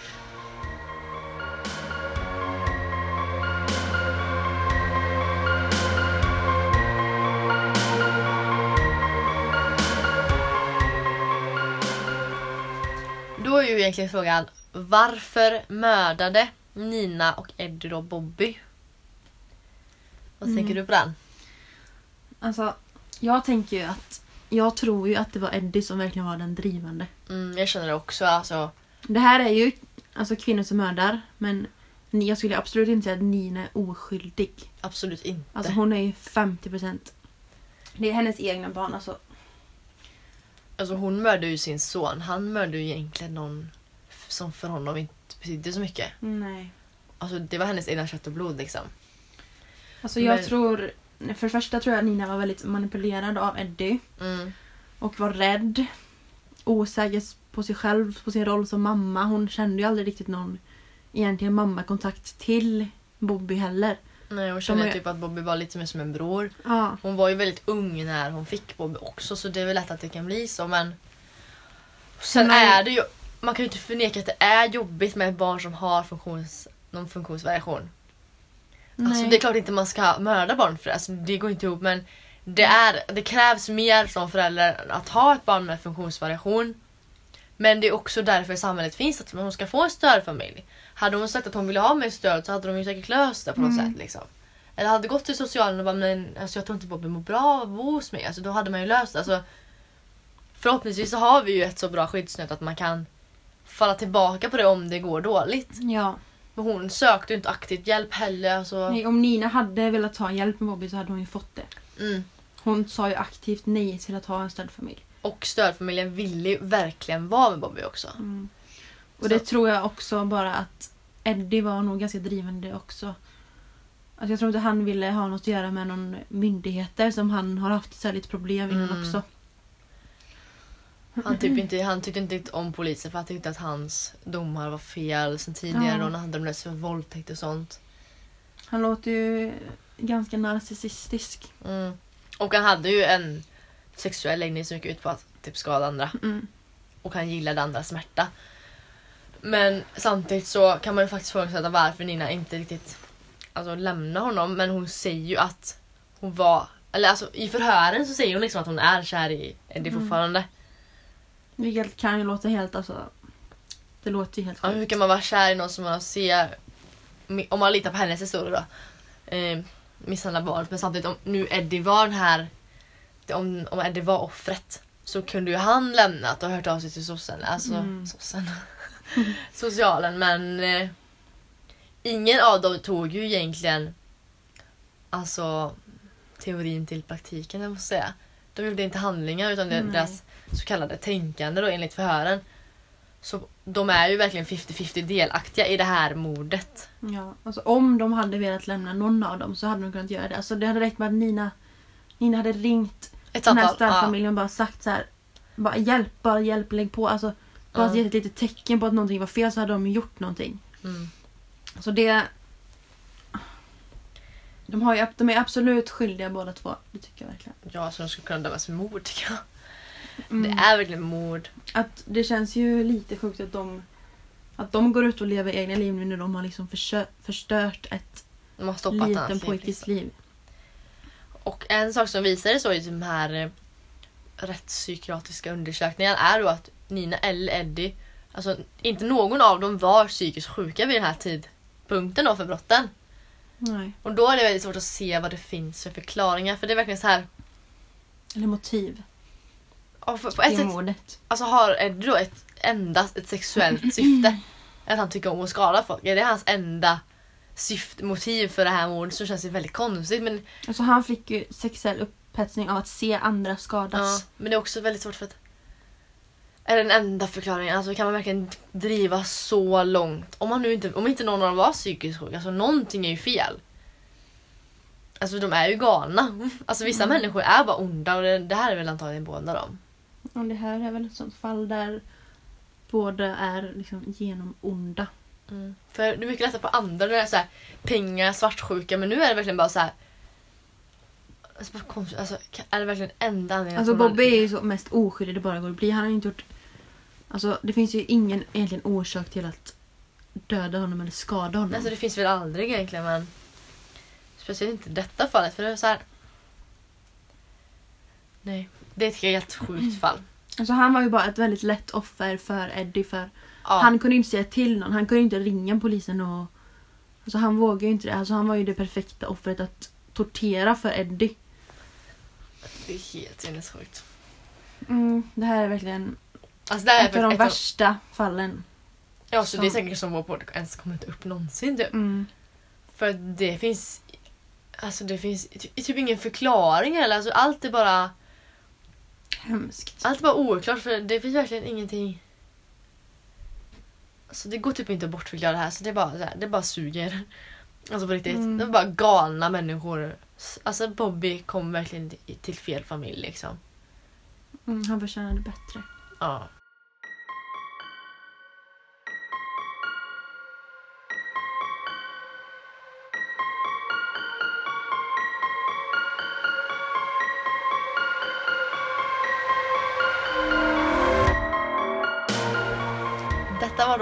då 13.44 13.56
är 13.56 13.62
ju 13.68 13.80
egentligen 13.80 14.10
frågan 14.10 14.44
varför 14.72 15.62
mördade 15.68 16.48
Nina 16.72 17.32
och 17.34 17.52
Eddie 17.56 17.88
då 17.88 18.02
Bobby? 18.02 18.58
Vad 20.38 20.48
Mm. 20.48 20.56
tänker 20.58 20.74
du 20.80 20.86
på 20.86 20.92
den? 20.92 21.14
Alltså, 22.40 22.74
jag 23.20 23.44
tänker 23.44 23.76
ju 23.76 23.82
att 23.82 24.22
jag 24.48 24.76
tror 24.76 25.08
ju 25.08 25.16
att 25.16 25.32
det 25.32 25.38
var 25.38 25.54
Eddie 25.54 25.82
som 25.82 25.98
verkligen 25.98 26.26
var 26.26 26.36
den 26.36 26.54
drivande. 26.54 27.06
Mm, 27.30 27.58
jag 27.58 27.68
känner 27.68 27.86
det 27.86 27.94
också. 27.94 28.24
Alltså, 28.24 28.70
Det 29.02 29.20
här 29.20 29.40
är 29.40 29.48
ju 29.48 29.72
alltså 30.14 30.36
kvinnor 30.36 30.62
som 30.62 30.76
mördar 30.76 31.20
men 31.38 31.66
jag 32.10 32.38
skulle 32.38 32.56
absolut 32.58 32.88
inte 32.88 33.04
säga 33.04 33.16
att 33.16 33.22
Nina 33.22 33.60
är 33.62 33.68
oskyldig. 33.72 34.52
absolut 34.80 35.24
inte. 35.24 35.44
Alltså 35.52 35.72
hon 35.72 35.92
är 35.92 36.02
ju 36.02 36.12
50%. 36.12 36.98
Det 37.96 38.08
är 38.08 38.12
hennes 38.12 38.40
egna 38.40 38.68
barn 38.68 38.94
alltså. 38.94 39.18
Alltså 40.76 40.94
hon 40.94 41.22
mördade 41.22 41.46
ju 41.46 41.58
sin 41.58 41.80
son. 41.80 42.20
Han 42.20 42.52
mördade 42.52 42.78
ju 42.78 42.84
egentligen 42.90 43.34
någon 43.34 43.70
som 44.28 44.52
för 44.52 44.68
honom 44.68 44.96
inte 44.96 45.14
betydde 45.40 45.72
så 45.72 45.80
mycket. 45.80 46.08
Nej. 46.20 46.70
Alltså 47.18 47.38
det 47.38 47.58
var 47.58 47.66
hennes 47.66 47.88
egna 47.88 48.06
kött 48.06 48.26
och 48.26 48.32
blod 48.32 48.56
liksom. 48.56 48.80
Alltså 50.02 50.20
jag 50.20 50.36
Men- 50.36 50.44
tror, 50.44 50.90
för 51.18 51.46
det 51.46 51.50
första 51.50 51.80
tror 51.80 51.92
jag 51.94 51.98
att 51.98 52.04
Nina 52.10 52.26
var 52.26 52.38
väldigt 52.38 52.64
manipulerad 52.64 53.38
av 53.38 53.58
Eddie. 53.58 53.98
Mm. 54.20 54.52
Och 54.98 55.20
var 55.20 55.30
rädd. 55.30 55.84
Osäker 56.64 57.22
på 57.52 57.62
sig 57.62 57.74
själv, 57.74 58.18
på 58.24 58.30
sin 58.30 58.44
roll 58.44 58.66
som 58.66 58.82
mamma. 58.82 59.24
Hon 59.24 59.48
kände 59.48 59.82
ju 59.82 59.88
aldrig 59.88 60.06
riktigt 60.06 60.28
någon 60.28 60.58
egentligen 61.12 61.54
mammakontakt 61.54 62.38
till 62.38 62.86
Bobby 63.18 63.54
heller. 63.54 63.96
Nej, 64.28 64.50
hon 64.50 64.60
kände 64.60 64.82
De 64.84 64.88
är- 64.88 64.92
typ 64.92 65.06
att 65.06 65.16
Bobby 65.16 65.40
var 65.40 65.56
lite 65.56 65.78
mer 65.78 65.86
som 65.86 66.00
en 66.00 66.12
bror. 66.12 66.50
Ja. 66.64 66.96
Hon 67.02 67.16
var 67.16 67.28
ju 67.28 67.34
väldigt 67.34 67.62
ung 67.64 68.04
när 68.04 68.30
hon 68.30 68.46
fick 68.46 68.76
Bobby 68.76 68.96
också 69.00 69.36
så 69.36 69.48
det 69.48 69.60
är 69.60 69.66
väl 69.66 69.74
lätt 69.74 69.90
att 69.90 70.00
det 70.00 70.08
kan 70.08 70.26
bli 70.26 70.48
så 70.48 70.66
men 70.68 70.94
Sen 72.20 72.48
Nej. 72.48 72.66
är 72.66 72.84
det 72.84 72.90
ju, 72.90 73.00
man 73.40 73.54
kan 73.54 73.62
ju 73.62 73.66
inte 73.66 73.78
förneka 73.78 74.20
att 74.20 74.26
det 74.26 74.36
är 74.38 74.68
jobbigt 74.68 75.14
med 75.14 75.28
ett 75.28 75.36
barn 75.38 75.60
som 75.60 75.72
har 75.74 76.02
funktions, 76.02 76.68
någon 76.90 77.08
funktionsvariation. 77.08 77.90
Alltså 78.98 79.20
Nej. 79.20 79.28
det 79.30 79.36
är 79.36 79.40
klart 79.40 79.56
inte 79.56 79.72
man 79.72 79.86
ska 79.86 80.18
mörda 80.18 80.56
barn 80.56 80.78
för 80.78 80.84
det, 80.84 80.92
alltså, 80.92 81.12
det 81.12 81.38
går 81.38 81.50
inte 81.50 81.66
ihop 81.66 81.80
men 81.80 82.04
det, 82.44 82.62
är, 82.64 83.00
det 83.14 83.22
krävs 83.22 83.68
mer 83.68 84.06
som 84.06 84.30
förälder 84.30 84.90
att 84.92 85.08
ha 85.08 85.34
ett 85.34 85.44
barn 85.44 85.64
med 85.64 85.80
funktionsvariation. 85.80 86.74
Men 87.56 87.80
det 87.80 87.86
är 87.88 87.92
också 87.92 88.22
därför 88.22 88.56
samhället 88.56 88.94
finns, 88.94 89.20
att 89.20 89.30
hon 89.32 89.52
ska 89.52 89.66
få 89.66 89.82
en 89.82 89.90
stödfamilj. 89.90 90.64
Hade 90.94 91.16
hon 91.16 91.28
sagt 91.28 91.46
att 91.46 91.54
hon 91.54 91.66
ville 91.66 91.80
ha 91.80 91.94
mer 91.94 92.10
stöd 92.10 92.46
så 92.46 92.52
hade 92.52 92.68
de 92.68 92.78
ju 92.78 92.84
säkert 92.84 93.08
löst 93.08 93.44
det 93.46 93.52
på 93.52 93.60
något 93.60 93.72
Mm. 93.72 93.90
sätt. 93.92 93.98
Liksom. 93.98 94.20
Eller 94.76 94.88
hade 94.90 95.08
gått 95.08 95.24
till 95.24 95.36
socialen 95.36 95.78
och 95.78 95.84
bara 95.84 95.94
men 95.94 96.28
alltså, 96.40 96.58
jag 96.58 96.66
tror 96.66 96.76
inte 96.76 96.86
Bobby 96.86 97.08
mår 97.08 97.20
bra 97.20 97.40
av 97.40 97.62
att 97.62 97.68
bo 97.68 97.90
hos 97.90 98.12
mig. 98.12 98.24
Alltså, 98.24 98.40
då 98.40 98.50
hade 98.50 98.70
man 98.70 98.80
ju 98.80 98.86
löst 98.86 99.12
det. 99.12 99.18
Alltså, 99.18 99.40
förhoppningsvis 100.58 101.10
så 101.10 101.16
har 101.16 101.42
vi 101.42 101.52
ju 101.52 101.62
ett 101.64 101.78
så 101.78 101.88
bra 101.88 102.06
skyddsnät 102.06 102.50
att 102.50 102.60
man 102.60 102.76
kan 102.76 103.06
falla 103.64 103.94
tillbaka 103.94 104.50
på 104.50 104.56
det 104.56 104.66
om 104.66 104.90
det 104.90 104.98
går 104.98 105.20
dåligt. 105.20 105.70
Ja. 105.72 106.14
Men 106.54 106.64
hon 106.64 106.90
sökte 106.90 107.32
ju 107.32 107.36
inte 107.36 107.48
aktivt 107.48 107.86
hjälp 107.86 108.14
heller. 108.14 108.56
Alltså, 108.58 108.88
Nej, 108.90 109.06
om 109.06 109.22
Nina 109.22 109.46
hade 109.46 109.90
velat 109.90 110.14
ta 110.14 110.30
hjälp 110.32 110.60
med 110.60 110.68
Bobby 110.68 110.88
så 110.88 110.96
hade 110.96 111.12
hon 111.12 111.20
ju 111.20 111.26
fått 111.26 111.54
det. 111.56 111.62
mm. 112.04 112.24
Hon 112.64 112.88
sa 112.88 113.08
ju 113.08 113.14
aktivt 113.14 113.66
nej 113.66 113.98
till 113.98 114.14
att 114.14 114.26
ha 114.26 114.42
en 114.42 114.50
stödfamilj. 114.50 115.04
Och 115.22 115.46
stödfamiljen 115.46 116.14
ville 116.14 116.48
ju 116.48 116.58
verkligen 116.58 117.28
vara 117.28 117.50
med 117.50 117.58
Bobby 117.60 117.82
också. 117.82 118.08
Mm. 118.18 118.48
Och 119.18 119.28
det 119.28 119.38
tror 119.38 119.68
jag 119.68 119.84
också 119.84 120.24
bara 120.24 120.54
att 120.54 120.92
Eddie 121.24 121.60
var 121.60 121.82
nog 121.82 122.00
ganska 122.00 122.18
drivande 122.18 122.74
också. 122.74 123.14
Alltså 124.16 124.32
jag 124.32 124.38
tror 124.38 124.48
inte 124.48 124.58
han 124.58 124.84
ville 124.84 125.10
ha 125.10 125.26
något 125.28 125.40
att 125.40 125.46
göra 125.46 125.70
med 125.70 125.86
någon 125.86 126.16
myndigheter 126.28 127.10
som 127.10 127.30
han 127.30 127.58
har 127.58 127.70
haft 127.70 128.00
så 128.00 128.12
lite 128.12 128.28
problem 128.28 128.70
innan 128.70 128.88
Mm. 128.88 129.00
också. 129.00 129.22
Han, 131.24 131.38
typ 131.38 131.58
inte, 131.58 131.82
han 131.82 132.00
tyckte 132.00 132.20
inte 132.20 132.50
om 132.50 132.72
polisen 132.72 133.10
för 133.10 133.18
han 133.18 133.26
tyckte 133.26 133.50
att 133.50 133.56
hans 133.56 134.14
domar 134.24 134.70
var 134.70 134.78
fel 134.78 135.38
sen 135.38 135.54
tidigare 135.54 135.98
Ja. 135.98 136.08
när 136.08 136.18
han 136.18 136.30
dömdes 136.30 136.62
för 136.62 136.70
våldtäkt 136.70 137.30
och 137.30 137.38
sånt. 137.38 137.80
Han 138.66 138.82
låter 138.82 139.10
ju 139.10 139.52
ganska 139.98 140.36
narcissistisk. 140.36 141.52
Mm. 141.64 141.92
Och 142.38 142.54
han 142.54 142.64
hade 142.64 142.88
ju 142.90 143.02
en 143.02 143.44
sexuell 143.96 144.38
läggning 144.38 144.64
som 144.64 144.76
gick 144.76 144.86
ut 144.86 145.02
på 145.02 145.08
att 145.08 145.24
typ 145.42 145.56
skada 145.56 145.86
andra. 145.86 146.10
Mm. 146.22 146.46
Och 147.02 147.14
han 147.14 147.30
gillade 147.30 147.62
andras 147.62 147.88
smärta. 147.88 148.28
Men 149.40 149.82
samtidigt 149.96 150.46
så 150.46 150.78
kan 150.82 150.94
man 150.94 151.04
ju 151.04 151.08
faktiskt 151.08 151.30
ifrågasätta 151.30 151.68
varför 151.68 152.04
Nina 152.04 152.30
inte 152.30 152.58
riktigt 152.58 152.98
alltså, 153.52 153.74
lämnar 153.74 154.20
honom. 154.20 154.54
Men 154.54 154.70
hon 154.70 154.88
säger 154.88 155.26
ju 155.26 155.36
att 155.36 155.78
hon 156.20 156.34
var... 156.34 156.66
Eller 156.92 157.08
alltså 157.08 157.30
i 157.32 157.48
förhören 157.48 158.06
så 158.06 158.14
säger 158.14 158.34
hon 158.34 158.40
liksom 158.40 158.60
att 158.60 158.66
hon 158.66 158.78
är 158.78 159.02
kär 159.02 159.30
i 159.30 159.56
Eddie 159.68 159.90
Mm. 159.90 160.00
fortfarande. 160.00 160.44
Vilket 161.56 161.96
kan 161.96 162.18
ju 162.18 162.24
låta 162.24 162.48
helt 162.48 162.74
alltså... 162.74 163.10
Det 164.02 164.10
låter 164.10 164.38
ju 164.38 164.44
helt 164.46 164.58
Ja, 164.62 164.68
hur 164.68 164.86
kan 164.86 164.98
man 164.98 165.08
vara 165.08 165.20
kär 165.20 165.52
i 165.52 165.54
någon 165.54 165.70
som 165.70 165.84
man 165.84 166.00
ser... 166.00 166.56
Om 167.48 167.60
man 167.60 167.72
litar 167.72 167.90
på 167.90 167.96
hennes 167.96 168.22
historia 168.22 168.50
då. 168.50 169.36
Eh, 169.36 169.58
misshandla 170.06 170.42
barn. 170.42 170.66
Men 170.70 170.78
samtidigt 170.78 171.06
om 171.06 171.16
nu 171.24 171.46
Eddie 171.50 171.80
var 171.80 172.04
den 172.06 172.14
här... 172.14 172.48
Om, 173.32 173.66
om 173.70 173.80
Eddie 173.80 174.00
var 174.00 174.18
offret. 174.18 174.82
Så 175.04 175.22
kunde 175.22 175.50
ju 175.50 175.56
han 175.56 175.92
lämnat 175.92 176.42
och 176.42 176.50
hört 176.50 176.66
av 176.66 176.80
sig 176.80 176.90
till 176.90 177.04
sossen. 177.06 177.44
Alltså 177.44 177.74
Mm. 177.74 178.06
sossen. 178.06 178.50
Socialen 179.52 180.18
men... 180.18 180.60
Eh, 180.60 180.88
ingen 182.02 182.40
av 182.40 182.60
dem 182.60 182.78
tog 182.78 183.12
ju 183.12 183.24
egentligen... 183.26 183.94
Alltså 185.10 185.74
teorin 186.38 186.86
till 186.86 187.02
praktiken 187.02 187.60
jag 187.60 187.70
måste 187.70 187.86
säga. 187.86 188.14
De 188.54 188.66
gjorde 188.66 188.82
inte 188.82 188.98
handlingar 188.98 189.50
utan 189.50 189.68
Nej. 189.68 189.82
deras 189.82 190.22
så 190.52 190.64
kallade 190.64 190.96
tänkande 190.96 191.60
då 191.60 191.66
enligt 191.66 191.94
förhören. 191.94 192.40
Så 193.20 193.48
de 193.64 193.90
är 193.90 194.08
ju 194.08 194.16
verkligen 194.16 194.46
50-50 194.46 195.02
delaktiga 195.02 195.66
i 195.66 195.76
det 195.76 195.84
här 195.84 196.14
mordet. 196.14 196.88
Ja, 197.00 197.34
alltså 197.44 197.60
om 197.60 197.98
de 197.98 198.12
hade 198.12 198.38
velat 198.38 198.66
lämna 198.66 198.92
någon 198.92 199.22
av 199.22 199.38
dem 199.38 199.56
så 199.56 199.66
hade 199.66 199.82
de 199.82 199.92
kunnat 199.92 200.10
göra 200.10 200.28
det. 200.28 200.36
Alltså 200.36 200.54
det 200.54 200.66
hade 200.66 200.80
räckt 200.80 200.98
med 200.98 201.08
att 201.08 201.14
Nina, 201.14 201.50
Nina 202.18 202.36
hade 202.36 202.52
ringt 202.52 203.10
Ett 203.32 203.44
den 203.44 203.56
här 203.58 203.68
samtal. 203.68 203.86
Ja. 203.86 203.92
stödfamiljen 203.92 204.28
och 204.28 204.34
bara 204.34 204.48
sagt 204.48 204.82
så 204.82 204.90
här. 204.90 205.06
Bara 205.56 205.76
hjälp, 205.76 206.22
bara 206.22 206.40
hjälp, 206.40 206.72
lägg 206.72 206.92
på. 206.92 207.08
Alltså 207.08 207.32
bara 207.72 207.86
Ja. 207.86 207.96
gett 207.96 208.06
ett 208.06 208.14
litet 208.14 208.34
tecken 208.34 208.80
på 208.80 208.86
att 208.86 208.92
någonting 208.92 209.20
var 209.20 209.26
fel 209.26 209.52
så 209.52 209.60
hade 209.60 209.72
de 209.72 209.86
gjort 209.86 210.20
någonting. 210.20 210.58
Mm. 210.84 211.08
Så 211.80 211.90
det... 211.90 212.22
De, 214.66 214.82
har 214.82 214.94
ju, 214.94 215.06
de 215.16 215.30
är 215.30 215.36
absolut 215.40 215.90
skyldiga 215.90 216.30
båda 216.30 216.52
två. 216.52 216.74
Det 216.92 216.98
tycker 216.98 217.24
jag 217.24 217.32
verkligen. 217.32 217.54
Ja, 217.62 217.90
så 217.90 218.02
de 218.02 218.08
skulle 218.08 218.26
kunna 218.26 218.38
dömas 218.38 218.66
för 218.66 218.72
mord 218.72 219.02
tycker 219.04 219.30
jag. 219.30 219.38
Mm. 220.30 220.42
Det 220.42 220.62
är 220.62 220.76
verkligen 220.76 221.02
mord. 221.02 221.48
Att 221.72 222.02
det 222.04 222.24
känns 222.24 222.56
ju 222.56 222.84
lite 222.84 223.16
sjukt 223.16 223.40
att 223.40 223.52
de, 223.52 223.82
att 224.56 224.72
de 224.72 224.92
går 224.92 225.04
ut 225.04 225.20
och 225.20 225.26
lever 225.26 225.52
egna 225.52 225.74
liv 225.74 225.94
nu 225.94 226.04
när 226.04 226.16
de 226.16 226.34
har 226.34 226.42
liksom 226.42 226.68
förstört 227.22 227.86
ett 227.90 228.24
De 228.56 228.68
har 228.68 228.74
stoppat 228.74 229.08
liten 229.08 229.24
hans 229.24 229.42
pojkes 229.42 229.66
liksom. 229.66 229.94
liv. 229.94 230.10
Och 231.42 231.66
en 231.68 231.94
sak 231.94 232.08
som 232.08 232.22
visade 232.22 232.60
så 232.60 232.72
i 232.72 232.80
de 232.80 233.02
här 233.02 233.34
eh, 233.34 233.50
rättspsykiatriska 234.36 235.52
undersökningarna 235.52 236.16
är 236.16 236.42
då 236.42 236.48
att 236.48 236.70
Nina 236.88 237.16
eller 237.16 237.52
Eddie, 237.52 237.94
alltså 238.32 238.56
inte 238.82 239.04
någon 239.04 239.40
av 239.40 239.60
dem 239.60 239.78
var 239.78 240.08
psykiskt 240.08 240.48
sjuka 240.48 240.86
vid 240.86 240.96
den 240.96 241.04
här 241.04 241.14
tidpunkten 241.14 242.24
då 242.24 242.36
för 242.36 242.44
brotten. 242.44 242.88
Nej. 243.58 243.92
Och 244.02 244.14
då 244.14 244.28
är 244.28 244.36
det 244.36 244.42
väldigt 244.42 244.62
svårt 244.62 244.76
att 244.76 244.82
se 244.82 245.18
vad 245.18 245.30
det 245.30 245.36
finns 245.36 245.82
för 245.82 245.90
förklaringar 245.90 246.56
för 246.56 246.66
det 246.66 246.72
är 246.72 246.76
verkligen 246.76 247.00
så 247.00 247.06
här. 247.06 247.26
Eller 248.36 248.46
motiv 248.46 249.02
ja, 250.06 250.16
för, 250.16 250.30
på 250.30 250.42
ett 250.42 250.56
sätt 250.56 250.66
mordet. 250.66 251.18
alltså 251.28 251.44
har 251.44 251.76
Eddie 251.82 252.06
då 252.06 252.16
ett 252.16 252.44
endast 252.56 253.16
ett 253.16 253.28
sexuellt 253.28 253.94
syfte. 253.94 254.38
Att 254.86 254.98
han 254.98 255.10
tycker 255.10 255.30
om 255.32 255.40
att 255.40 255.50
skada 255.50 255.82
folk. 255.82 256.04
Är 256.04 256.16
det 256.16 256.22
hans 256.22 256.42
enda 256.46 257.00
syfte, 257.54 258.04
motiv 258.04 258.48
för 258.48 258.64
det 258.64 258.70
här 258.70 258.88
mordet 258.88 259.14
så 259.14 259.26
känns 259.26 259.42
det 259.42 259.48
väldigt 259.48 259.72
konstigt. 259.72 260.22
Men 260.22 260.46
Alltså 260.68 260.82
han 260.82 261.04
fick 261.04 261.30
ju 261.30 261.44
sexuell 261.50 262.00
upphetsning 262.00 262.70
av 262.70 262.76
att 262.76 262.88
se 262.88 263.14
andra 263.14 263.56
skadas. 263.56 264.20
Ja, 264.20 264.26
men 264.36 264.50
det 264.50 264.56
är 264.56 264.58
också 264.58 264.80
väldigt 264.80 265.02
svårt 265.02 265.14
för 265.14 265.24
att... 265.24 265.36
Är 266.64 266.76
det 266.76 266.82
den 266.82 266.90
enda 266.90 267.26
förklaringen? 267.26 267.76
Alltså 267.76 267.94
kan 267.94 268.06
man 268.06 268.12
verkligen 268.14 268.50
driva 268.72 269.24
så 269.24 269.82
långt? 269.84 270.34
Om, 270.38 270.48
man 270.48 270.62
nu 270.62 270.72
inte, 270.72 270.92
om 270.92 271.06
inte 271.06 271.24
någon 271.24 271.42
av 271.42 271.48
dem 271.48 271.56
var 271.56 271.72
psykiskt 271.72 272.20
sjuk, 272.20 272.34
alltså 272.34 272.50
någonting 272.50 273.06
är 273.06 273.10
ju 273.10 273.16
fel. 273.16 273.60
Alltså 275.18 275.38
de 275.38 275.52
är 275.52 275.68
ju 275.68 275.76
galna. 275.76 276.50
Alltså 276.66 276.84
vissa 276.84 277.04
Mm. 277.04 277.16
människor 277.16 277.42
är 277.42 277.64
bara 277.64 277.76
onda 277.76 278.16
och 278.16 278.22
det, 278.22 278.38
det 278.38 278.54
här 278.54 278.72
är 278.72 278.76
väl 278.76 278.88
antagligen 278.88 279.24
båda 279.24 279.52
dem. 279.54 279.78
Och 280.32 280.44
det 280.44 280.54
här 280.54 280.80
är 280.80 280.90
väl 280.90 281.06
ett 281.06 281.14
sånt 281.14 281.34
fall 281.34 281.68
där 281.68 282.00
båda 282.90 283.36
är 283.36 283.72
liksom 283.76 284.14
genom 284.18 284.54
onda. 284.60 285.06
Mm. 285.50 285.74
För 285.92 286.02
det 286.02 286.24
är 286.24 286.26
mycket 286.26 286.46
lättare 286.46 286.62
på 286.62 286.68
andra 286.68 287.06
när 287.06 287.12
det 287.12 287.20
är 287.20 287.26
så 287.26 287.36
här, 287.36 287.46
pengar, 287.82 288.32
svartsjuka 288.32 288.98
men 288.98 289.08
nu 289.08 289.22
är 289.22 289.28
det 289.28 289.34
verkligen 289.34 289.56
bara 289.56 289.68
så 289.68 289.78
här. 289.78 289.92
Alltså, 291.58 291.78
konstigt. 291.78 292.18
alltså, 292.18 292.38
är 292.70 292.80
det 292.80 292.84
verkligen 292.84 293.10
enda 293.18 293.54
anledningen 293.54 293.78
Alltså 293.78 293.94
Bobby 293.94 294.24
är 294.24 294.40
ju 294.40 294.48
så 294.48 294.62
mest 294.62 294.88
oskyldig 294.90 295.34
det 295.34 295.40
bara 295.40 295.60
går 295.60 295.70
att 295.70 295.76
bli. 295.76 295.90
Han 295.90 296.04
har 296.04 296.10
inte 296.10 296.28
gjort... 296.28 296.44
Alltså 297.28 297.58
det 297.62 297.72
finns 297.72 297.94
ju 297.94 298.04
ingen 298.08 298.44
egentligen 298.52 298.84
orsak 298.84 299.30
till 299.30 299.46
att 299.46 299.74
döda 300.32 300.78
honom 300.78 301.00
eller 301.00 301.10
skada 301.10 301.58
honom. 301.58 301.74
Alltså 301.74 301.90
det 301.90 301.96
finns 301.96 302.18
väl 302.18 302.26
aldrig 302.26 302.72
egentligen 302.72 303.04
men 303.04 303.26
speciellt 304.38 304.72
inte 304.72 304.90
i 304.90 304.92
detta 304.92 305.26
fallet 305.26 305.54
för 305.54 305.62
det 305.62 305.68
är 305.68 305.76
så 305.76 305.86
här. 305.86 305.98
Nej, 308.42 308.68
det 308.94 309.04
är 309.04 309.08
ett 309.08 309.16
helt 309.16 309.54
sjukt 309.54 310.00
fall. 310.00 310.18
Alltså 310.58 310.72
han 310.72 310.92
var 310.94 311.02
ju 311.02 311.10
bara 311.10 311.24
ett 311.26 311.38
väldigt 311.38 311.62
lätt 311.62 311.90
offer 311.90 312.36
för 312.36 312.72
Eddie 312.78 313.04
för 313.04 313.30
Ja. 313.64 313.78
han 313.82 313.98
kunde 313.98 314.16
inte 314.16 314.28
säga 314.30 314.44
till 314.44 314.78
någon. 314.78 314.92
Han 314.92 315.06
kunde 315.06 315.22
inte 315.22 315.38
ringa 315.38 315.80
polisen 315.80 316.20
och... 316.20 316.46
Alltså 317.24 317.38
han 317.38 317.56
vågade 317.56 317.84
ju 317.84 317.90
inte 317.90 318.06
det. 318.08 318.14
Alltså 318.14 318.34
han 318.34 318.48
var 318.48 318.54
ju 318.54 318.64
det 318.64 318.74
perfekta 318.74 319.28
offret 319.28 319.60
att 319.60 319.90
tortera 320.12 320.74
för 320.74 321.00
Eddie. 321.00 321.34
Det 322.86 322.94
är 322.94 323.12
helt 323.14 323.40
sinnessjukt. 323.40 324.04
Mm, 324.88 325.22
det 325.34 325.46
här 325.46 325.64
är 325.64 325.68
verkligen 325.68 326.16
Alltså 326.70 326.86
det 326.86 326.92
här 326.92 327.04
är 327.04 327.08
ett 327.08 327.16
av 327.16 327.22
de 327.22 327.32
ett 327.34 327.40
av- 327.40 327.46
värsta 327.46 327.96
fallen. 328.12 328.64
Ja, 329.30 329.44
så 329.44 329.56
det 329.56 329.66
är 329.66 329.70
som- 329.70 329.80
säkert 329.80 329.98
som 329.98 330.12
vår 330.12 330.22
podd 330.22 330.42
ens 330.54 330.76
kommer 330.76 330.94
inte 330.94 331.06
upp 331.06 331.24
någonsin 331.24 331.76
typ. 331.76 331.92
Mm. 331.92 332.26
För 332.96 333.12
det 333.12 333.58
finns 333.58 334.00
Alltså 334.76 335.04
det 335.04 335.18
finns 335.18 335.48
ty- 335.48 335.82
typ 335.82 335.96
ingen 335.96 336.18
förklaring 336.18 336.94
heller. 336.96 337.16
Alltså 337.16 337.30
allt 337.30 337.64
är 337.64 337.70
bara 337.70 338.10
Hemskt. 339.40 340.04
Allt 340.04 340.20
bara 340.20 340.34
oklart 340.34 340.78
för 340.78 341.00
det 341.00 341.20
finns 341.20 341.34
verkligen 341.34 341.64
ingenting 341.64 342.22
Alltså 344.28 344.48
det 344.48 344.58
går 344.58 344.72
typ 344.72 344.90
inte 344.90 345.06
att 345.06 345.12
bortförklara 345.12 345.52
det 345.52 345.58
här 345.58 345.70
så 345.70 345.84
det 345.84 345.90
är 345.90 345.94
bara, 345.94 346.10
så 346.10 346.18
här, 346.18 346.36
det 346.36 346.46
bara 346.48 346.62
suger. 346.62 347.20
Alltså 347.90 348.06
på 348.06 348.12
riktigt. 348.12 348.34
Mm. 348.36 348.58
Det 348.58 348.64
är 348.64 348.68
bara 348.68 348.84
galna 348.84 349.50
människor. 349.50 350.16
Alltså 350.62 350.88
Bobby 350.88 351.38
kom 351.42 351.72
verkligen 351.72 352.10
till- 352.10 352.36
till 352.36 352.54
fel 352.54 352.84
familj 352.84 353.20
liksom. 353.20 353.58
Mm, 354.66 354.84
han 354.88 355.00
förtjänade 355.00 355.40
bättre. 355.40 355.82
Ja. 356.20 356.48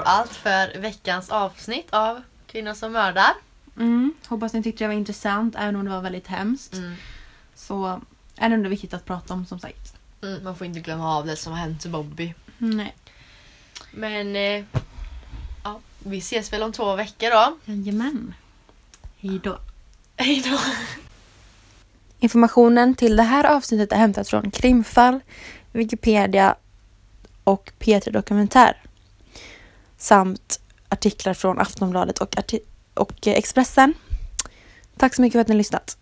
Var 0.02 0.04
då 0.04 0.10
allt 0.10 0.34
för 0.34 0.78
veckans 0.78 1.30
avsnitt 1.30 1.86
av 1.90 2.22
Kvinnor 2.46 2.74
som 2.74 2.92
mördar. 2.92 3.32
Mm, 3.76 4.14
hoppas 4.26 4.52
ni 4.52 4.62
tyckte 4.62 4.84
det 4.84 4.88
var 4.88 4.94
intressant 4.94 5.54
även 5.58 5.76
om 5.76 5.84
det 5.84 5.90
var 5.90 6.00
väldigt 6.00 6.26
hemskt. 6.26 6.74
Mm. 6.74 6.94
Så 7.54 8.00
är 8.36 8.48
det 8.48 8.54
ändå 8.54 8.68
viktigt 8.68 8.94
att 8.94 9.04
prata 9.04 9.34
om 9.34 9.46
som 9.46 9.58
sagt. 9.58 9.94
Mm, 10.22 10.44
man 10.44 10.56
får 10.56 10.66
inte 10.66 10.80
glömma 10.80 11.16
av 11.16 11.26
det 11.26 11.36
som 11.36 11.52
har 11.52 11.60
hänt 11.60 11.86
Bobby. 11.86 12.34
Nej. 12.58 12.94
Men 13.92 14.36
eh, 14.36 14.64
ja, 15.64 15.80
vi 15.98 16.18
ses 16.18 16.52
väl 16.52 16.62
om 16.62 16.72
två 16.72 16.96
veckor 16.96 17.30
då. 17.30 17.56
Jajamän. 17.64 18.34
Hej 19.18 19.40
då. 19.42 19.58
Hej 20.16 20.42
då! 20.50 20.58
Informationen 22.18 22.94
till 22.94 23.16
det 23.16 23.22
här 23.22 23.44
avsnittet 23.44 23.92
är 23.92 23.96
hämtat 23.96 24.28
från 24.28 24.50
Krimfall, 24.50 25.20
Wikipedia 25.72 26.54
och 27.44 27.72
P3 27.78 28.10
Dokumentär. 28.10 28.82
Samt 30.02 30.60
artiklar 30.88 31.34
från 31.34 31.58
Aftonbladet 31.58 32.18
och, 32.18 32.34
arti- 32.34 32.62
och 32.94 33.26
eh, 33.26 33.34
Expressen. 33.34 33.94
Tack 34.96 35.14
så 35.14 35.22
mycket 35.22 35.32
för 35.32 35.40
att 35.40 35.48
ni 35.48 35.54
har 35.54 35.58
lyssnat. 35.58 35.96